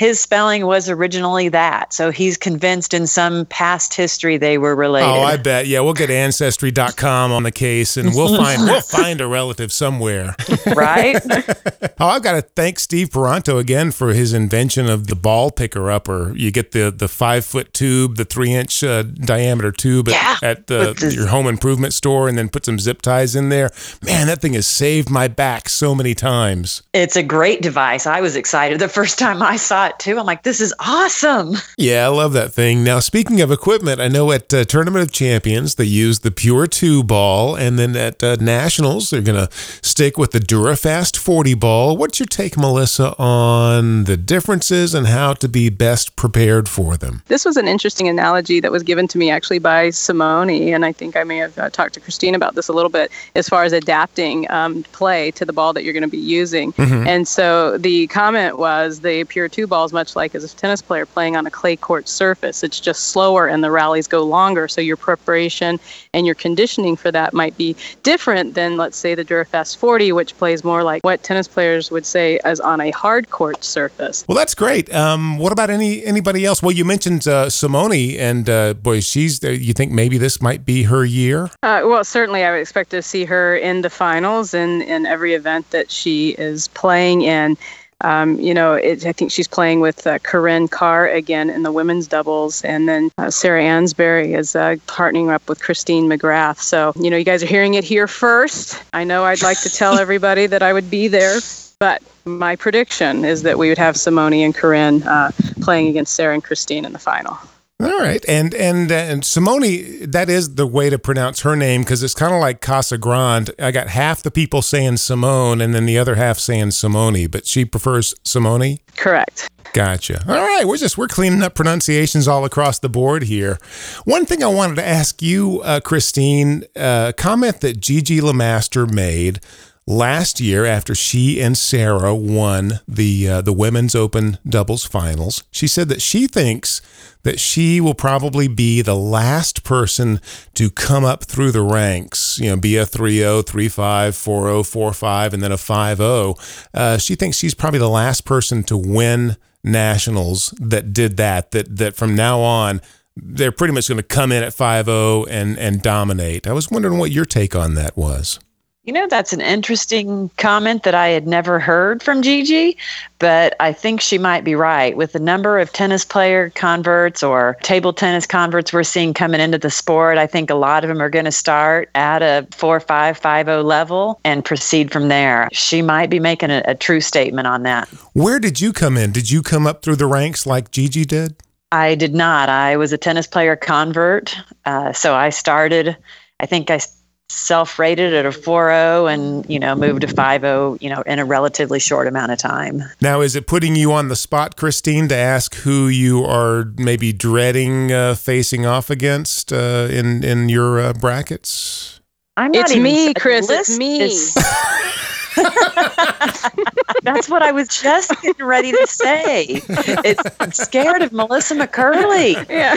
his 0.00 0.18
spelling 0.18 0.66
was 0.66 0.90
originally 0.90 1.48
that. 1.50 1.92
So 1.92 2.10
he's 2.10 2.36
convinced 2.36 2.94
in 2.94 3.06
some 3.06 3.46
past 3.46 3.94
history 3.94 4.36
they 4.38 4.58
were 4.58 4.74
related. 4.74 5.08
Oh, 5.08 5.22
I 5.22 5.36
bet. 5.36 5.68
Yeah, 5.68 5.80
we'll 5.80 5.94
get 5.94 6.10
ancestry.com 6.10 7.30
on 7.30 7.44
the 7.44 7.52
case 7.52 7.96
and 7.96 8.12
we'll 8.12 8.36
find 8.36 8.62
we'll 8.62 8.80
find 8.80 9.20
a 9.20 9.28
relative 9.28 9.72
somewhere. 9.72 10.34
Right? 10.74 11.16
oh, 12.00 12.08
I've 12.08 12.24
got 12.24 12.32
to 12.32 12.42
thank 12.42 12.80
Steve 12.80 13.10
Paranto 13.10 13.60
again 13.60 13.92
for 13.92 14.12
his 14.12 14.32
invention 14.32 14.90
of 14.90 15.06
the 15.06 15.14
ball 15.14 15.52
picker 15.52 15.88
upper. 15.92 16.34
You 16.36 16.50
get 16.50 16.72
the 16.72 16.90
the 16.90 17.06
5-foot 17.06 17.72
tube, 17.72 18.16
the 18.16 18.26
3-inch 18.26 18.82
uh, 18.82 19.02
diameter 19.04 19.70
tube 19.70 20.08
yeah, 20.08 20.38
at, 20.42 20.58
at 20.58 20.66
the, 20.66 20.94
the, 20.94 21.14
your 21.14 21.28
home 21.28 21.46
improvement 21.46 21.92
store 21.92 22.28
and 22.28 22.36
then 22.36 22.48
put 22.48 22.64
some 22.64 22.80
zip 22.80 23.00
ties 23.00 23.36
in 23.36 23.48
there. 23.48 23.70
Man, 24.04 24.26
that 24.26 24.40
thing 24.40 24.54
has 24.54 24.66
saved 24.66 25.08
my 25.08 25.28
back 25.28 25.68
so 25.68 25.94
many 25.94 26.14
times. 26.14 26.82
It's 26.92 27.14
a 27.14 27.22
great 27.22 27.62
device. 27.62 28.06
I 28.06 28.20
was 28.20 28.34
excited 28.34 28.80
the 28.80 28.88
first 28.88 29.20
time 29.20 29.40
I 29.40 29.54
saw 29.54 29.83
it 29.90 29.98
too. 29.98 30.18
I'm 30.18 30.26
like, 30.26 30.42
this 30.42 30.60
is 30.60 30.74
awesome. 30.80 31.56
Yeah, 31.76 32.04
I 32.04 32.08
love 32.08 32.32
that 32.34 32.52
thing. 32.52 32.84
Now, 32.84 33.00
speaking 33.00 33.40
of 33.40 33.50
equipment, 33.50 34.00
I 34.00 34.08
know 34.08 34.30
at 34.32 34.52
uh, 34.54 34.64
Tournament 34.64 35.04
of 35.04 35.12
Champions 35.12 35.74
they 35.74 35.84
use 35.84 36.20
the 36.20 36.30
Pure 36.30 36.68
2 36.68 37.02
ball, 37.02 37.56
and 37.56 37.78
then 37.78 37.96
at 37.96 38.22
uh, 38.22 38.36
Nationals 38.40 39.10
they're 39.10 39.22
going 39.22 39.46
to 39.46 39.52
stick 39.82 40.16
with 40.16 40.30
the 40.30 40.38
Durafast 40.38 41.16
40 41.16 41.54
ball. 41.54 41.96
What's 41.96 42.20
your 42.20 42.26
take, 42.26 42.56
Melissa, 42.56 43.14
on 43.18 44.04
the 44.04 44.16
differences 44.16 44.94
and 44.94 45.06
how 45.06 45.34
to 45.34 45.48
be 45.48 45.68
best 45.68 46.16
prepared 46.16 46.68
for 46.68 46.96
them? 46.96 47.22
This 47.26 47.44
was 47.44 47.56
an 47.56 47.66
interesting 47.66 48.08
analogy 48.08 48.60
that 48.60 48.72
was 48.72 48.82
given 48.82 49.08
to 49.08 49.18
me 49.18 49.30
actually 49.30 49.58
by 49.58 49.90
Simone, 49.90 50.50
and 50.50 50.84
I 50.84 50.92
think 50.92 51.16
I 51.16 51.24
may 51.24 51.38
have 51.38 51.58
uh, 51.58 51.70
talked 51.70 51.94
to 51.94 52.00
Christine 52.00 52.34
about 52.34 52.54
this 52.54 52.68
a 52.68 52.72
little 52.72 52.90
bit 52.90 53.10
as 53.34 53.48
far 53.48 53.64
as 53.64 53.72
adapting 53.72 54.50
um, 54.50 54.84
play 54.92 55.30
to 55.32 55.44
the 55.44 55.52
ball 55.52 55.72
that 55.72 55.84
you're 55.84 55.92
going 55.92 56.02
to 56.02 56.08
be 56.08 56.18
using. 56.18 56.72
Mm-hmm. 56.74 57.06
And 57.06 57.28
so 57.28 57.78
the 57.78 58.06
comment 58.08 58.58
was 58.58 59.00
the 59.00 59.24
Pure 59.24 59.48
2 59.48 59.66
ball 59.74 59.84
is 59.84 59.92
much 59.92 60.14
like 60.14 60.36
as 60.36 60.44
a 60.44 60.56
tennis 60.56 60.80
player 60.80 61.04
playing 61.04 61.34
on 61.34 61.48
a 61.48 61.50
clay 61.50 61.74
court 61.74 62.06
surface. 62.06 62.62
It's 62.62 62.78
just 62.78 63.06
slower 63.06 63.48
and 63.48 63.64
the 63.64 63.72
rallies 63.72 64.06
go 64.06 64.22
longer. 64.22 64.68
So 64.68 64.80
your 64.80 64.96
preparation 64.96 65.80
and 66.12 66.24
your 66.26 66.36
conditioning 66.36 66.94
for 66.94 67.10
that 67.10 67.34
might 67.34 67.56
be 67.56 67.74
different 68.04 68.54
than, 68.54 68.76
let's 68.76 68.96
say, 68.96 69.16
the 69.16 69.24
Durafast 69.24 69.76
40, 69.78 70.12
which 70.12 70.38
plays 70.38 70.62
more 70.62 70.84
like 70.84 71.02
what 71.02 71.24
tennis 71.24 71.48
players 71.48 71.90
would 71.90 72.06
say 72.06 72.38
as 72.44 72.60
on 72.60 72.80
a 72.80 72.92
hard 72.92 73.30
court 73.30 73.64
surface. 73.64 74.24
Well, 74.28 74.38
that's 74.38 74.54
great. 74.54 74.94
Um, 74.94 75.38
what 75.38 75.50
about 75.50 75.70
any 75.70 76.04
anybody 76.04 76.44
else? 76.44 76.62
Well, 76.62 76.70
you 76.70 76.84
mentioned 76.84 77.26
uh, 77.26 77.50
Simone, 77.50 78.14
and 78.16 78.48
uh, 78.48 78.74
boy, 78.74 79.00
she's. 79.00 79.42
Uh, 79.42 79.48
you 79.48 79.72
think 79.72 79.90
maybe 79.90 80.18
this 80.18 80.40
might 80.40 80.64
be 80.64 80.84
her 80.84 81.04
year? 81.04 81.50
Uh, 81.64 81.82
well, 81.84 82.04
certainly, 82.04 82.44
I 82.44 82.52
would 82.52 82.60
expect 82.60 82.90
to 82.90 83.02
see 83.02 83.24
her 83.24 83.56
in 83.56 83.82
the 83.82 83.90
finals 83.90 84.54
and 84.54 84.82
in 84.82 85.04
every 85.04 85.34
event 85.34 85.68
that 85.72 85.90
she 85.90 86.30
is 86.38 86.68
playing 86.68 87.22
in. 87.22 87.56
Um, 88.04 88.38
you 88.38 88.52
know, 88.52 88.74
it, 88.74 89.06
I 89.06 89.12
think 89.12 89.30
she's 89.30 89.48
playing 89.48 89.80
with 89.80 90.06
uh, 90.06 90.18
Corrine 90.18 90.70
Carr 90.70 91.08
again 91.08 91.48
in 91.48 91.62
the 91.62 91.72
women's 91.72 92.06
doubles, 92.06 92.62
and 92.62 92.86
then 92.86 93.10
uh, 93.16 93.30
Sarah 93.30 93.62
Ansboury 93.62 94.38
is 94.38 94.54
uh, 94.54 94.76
partnering 94.86 95.32
up 95.32 95.48
with 95.48 95.62
Christine 95.62 96.04
McGrath. 96.04 96.58
So, 96.58 96.92
you 96.96 97.08
know, 97.08 97.16
you 97.16 97.24
guys 97.24 97.42
are 97.42 97.46
hearing 97.46 97.74
it 97.74 97.84
here 97.84 98.06
first. 98.06 98.82
I 98.92 99.04
know 99.04 99.24
I'd 99.24 99.42
like 99.42 99.58
to 99.62 99.70
tell 99.70 99.98
everybody 99.98 100.46
that 100.46 100.62
I 100.62 100.74
would 100.74 100.90
be 100.90 101.08
there, 101.08 101.40
but 101.78 102.02
my 102.26 102.56
prediction 102.56 103.24
is 103.24 103.42
that 103.42 103.56
we 103.56 103.70
would 103.70 103.78
have 103.78 103.96
Simone 103.96 104.34
and 104.34 104.54
Corrine 104.54 105.04
uh, 105.06 105.30
playing 105.62 105.88
against 105.88 106.14
Sarah 106.14 106.34
and 106.34 106.44
Christine 106.44 106.84
in 106.84 106.92
the 106.92 106.98
final. 106.98 107.38
All 107.82 107.98
right, 107.98 108.24
and 108.28 108.54
and 108.54 108.90
and 108.92 109.24
Simone, 109.24 110.06
that 110.08 110.30
is 110.30 110.54
the 110.54 110.66
way 110.66 110.90
to 110.90 110.98
pronounce 110.98 111.40
her 111.40 111.56
name 111.56 111.82
because 111.82 112.04
it's 112.04 112.14
kind 112.14 112.32
of 112.32 112.40
like 112.40 112.60
Casa 112.60 112.96
Grande. 112.96 113.50
I 113.58 113.72
got 113.72 113.88
half 113.88 114.22
the 114.22 114.30
people 114.30 114.62
saying 114.62 114.98
Simone, 114.98 115.60
and 115.60 115.74
then 115.74 115.84
the 115.84 115.98
other 115.98 116.14
half 116.14 116.38
saying 116.38 116.70
Simone, 116.70 117.26
but 117.26 117.48
she 117.48 117.64
prefers 117.64 118.14
Simone. 118.22 118.78
Correct. 118.96 119.48
Gotcha. 119.72 120.22
All 120.28 120.36
right, 120.36 120.64
we're 120.64 120.76
just 120.76 120.96
we're 120.96 121.08
cleaning 121.08 121.42
up 121.42 121.56
pronunciations 121.56 122.28
all 122.28 122.44
across 122.44 122.78
the 122.78 122.88
board 122.88 123.24
here. 123.24 123.58
One 124.04 124.24
thing 124.24 124.44
I 124.44 124.46
wanted 124.46 124.76
to 124.76 124.86
ask 124.86 125.20
you, 125.20 125.60
uh, 125.62 125.80
Christine, 125.80 126.62
a 126.76 126.80
uh, 126.80 127.12
comment 127.12 127.60
that 127.62 127.80
Gigi 127.80 128.20
LeMaster 128.20 128.88
made 128.88 129.40
last 129.86 130.40
year 130.40 130.64
after 130.64 130.94
she 130.94 131.40
and 131.40 131.56
Sarah 131.56 132.14
won 132.14 132.80
the 132.88 133.28
uh, 133.28 133.40
the 133.42 133.52
women's 133.52 133.94
open 133.94 134.38
doubles 134.48 134.84
finals. 134.84 135.44
She 135.50 135.66
said 135.66 135.88
that 135.88 136.00
she 136.00 136.26
thinks 136.26 136.80
that 137.22 137.40
she 137.40 137.80
will 137.80 137.94
probably 137.94 138.48
be 138.48 138.82
the 138.82 138.96
last 138.96 139.64
person 139.64 140.20
to 140.54 140.70
come 140.70 141.04
up 141.04 141.24
through 141.24 141.52
the 141.52 141.62
ranks, 141.62 142.38
you 142.38 142.50
know, 142.50 142.56
be 142.56 142.76
a 142.76 142.84
3-0, 142.84 143.42
3-5, 143.42 144.10
4-0, 144.10 144.92
4-5 144.92 145.32
and 145.32 145.42
then 145.42 145.50
a 145.50 145.56
5-0. 145.56 146.66
Uh, 146.74 146.98
she 146.98 147.14
thinks 147.14 147.38
she's 147.38 147.54
probably 147.54 147.78
the 147.78 147.88
last 147.88 148.26
person 148.26 148.62
to 148.64 148.76
win 148.76 149.36
nationals 149.66 150.52
that 150.60 150.92
did 150.92 151.16
that 151.16 151.50
that 151.52 151.74
that 151.74 151.96
from 151.96 152.14
now 152.14 152.40
on 152.40 152.82
they're 153.16 153.50
pretty 153.50 153.72
much 153.72 153.88
going 153.88 153.96
to 153.96 154.02
come 154.02 154.30
in 154.30 154.42
at 154.42 154.52
5-0 154.52 155.26
and 155.30 155.58
and 155.58 155.82
dominate. 155.82 156.46
I 156.46 156.52
was 156.52 156.70
wondering 156.70 156.98
what 156.98 157.10
your 157.10 157.24
take 157.24 157.54
on 157.54 157.74
that 157.74 157.96
was. 157.96 158.38
You 158.84 158.92
know, 158.92 159.06
that's 159.08 159.32
an 159.32 159.40
interesting 159.40 160.30
comment 160.36 160.82
that 160.82 160.94
I 160.94 161.08
had 161.08 161.26
never 161.26 161.58
heard 161.58 162.02
from 162.02 162.20
Gigi, 162.20 162.76
but 163.18 163.56
I 163.58 163.72
think 163.72 164.02
she 164.02 164.18
might 164.18 164.44
be 164.44 164.54
right. 164.54 164.94
With 164.94 165.12
the 165.12 165.18
number 165.18 165.58
of 165.58 165.72
tennis 165.72 166.04
player 166.04 166.50
converts 166.50 167.22
or 167.22 167.56
table 167.62 167.94
tennis 167.94 168.26
converts 168.26 168.74
we're 168.74 168.82
seeing 168.82 169.14
coming 169.14 169.40
into 169.40 169.56
the 169.56 169.70
sport, 169.70 170.18
I 170.18 170.26
think 170.26 170.50
a 170.50 170.54
lot 170.54 170.84
of 170.84 170.88
them 170.88 171.00
are 171.00 171.08
going 171.08 171.24
to 171.24 171.32
start 171.32 171.88
at 171.94 172.20
a 172.20 172.46
4 172.50 172.78
5 172.78 173.16
5 173.16 173.46
0 173.46 173.62
level 173.62 174.20
and 174.22 174.44
proceed 174.44 174.92
from 174.92 175.08
there. 175.08 175.48
She 175.50 175.80
might 175.80 176.10
be 176.10 176.20
making 176.20 176.50
a, 176.50 176.62
a 176.66 176.74
true 176.74 177.00
statement 177.00 177.46
on 177.46 177.62
that. 177.62 177.88
Where 178.12 178.38
did 178.38 178.60
you 178.60 178.74
come 178.74 178.98
in? 178.98 179.12
Did 179.12 179.30
you 179.30 179.42
come 179.42 179.66
up 179.66 179.82
through 179.82 179.96
the 179.96 180.06
ranks 180.06 180.44
like 180.44 180.70
Gigi 180.70 181.06
did? 181.06 181.36
I 181.72 181.94
did 181.94 182.14
not. 182.14 182.50
I 182.50 182.76
was 182.76 182.92
a 182.92 182.98
tennis 182.98 183.26
player 183.26 183.56
convert. 183.56 184.36
Uh, 184.66 184.92
so 184.92 185.14
I 185.14 185.30
started, 185.30 185.96
I 186.38 186.44
think 186.44 186.70
I 186.70 186.80
self-rated 187.34 188.14
at 188.14 188.24
a 188.26 188.30
4.0 188.30 189.12
and 189.12 189.44
you 189.50 189.58
know 189.58 189.74
moved 189.74 190.02
to 190.02 190.06
5.0 190.06 190.80
you 190.80 190.88
know 190.88 191.02
in 191.02 191.18
a 191.18 191.24
relatively 191.24 191.78
short 191.80 192.06
amount 192.06 192.30
of 192.32 192.38
time 192.38 192.82
now 193.00 193.20
is 193.20 193.34
it 193.36 193.46
putting 193.46 193.74
you 193.76 193.92
on 193.92 194.08
the 194.08 194.16
spot 194.16 194.56
christine 194.56 195.08
to 195.08 195.14
ask 195.16 195.54
who 195.56 195.88
you 195.88 196.24
are 196.24 196.66
maybe 196.76 197.12
dreading 197.12 197.90
uh, 197.92 198.14
facing 198.14 198.64
off 198.66 198.88
against 198.90 199.52
uh, 199.52 199.88
in 199.90 200.22
in 200.24 200.48
your 200.48 200.78
uh, 200.80 200.92
brackets 200.94 202.00
i'm 202.36 202.52
not 202.52 202.70
it's 202.70 202.76
me 202.76 203.12
chris 203.14 203.50
it's 203.50 203.76
me 203.78 204.00
is- 204.02 204.34
That's 207.02 207.28
what 207.28 207.42
I 207.42 207.50
was 207.52 207.68
just 207.68 208.10
getting 208.22 208.46
ready 208.46 208.70
to 208.72 208.86
say. 208.86 209.46
It's, 209.58 210.22
I'm 210.40 210.52
scared 210.52 211.02
of 211.02 211.12
Melissa 211.12 211.54
McCurley. 211.54 212.34
Yeah. 212.48 212.76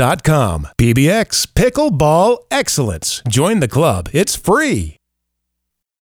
pickleballshow.com. 0.00 0.68
PBX 0.78 1.46
Pickleball 1.48 2.38
Excellence. 2.50 3.22
Join 3.28 3.60
the 3.60 3.68
club. 3.68 4.08
It's 4.12 4.34
free. 4.34 4.99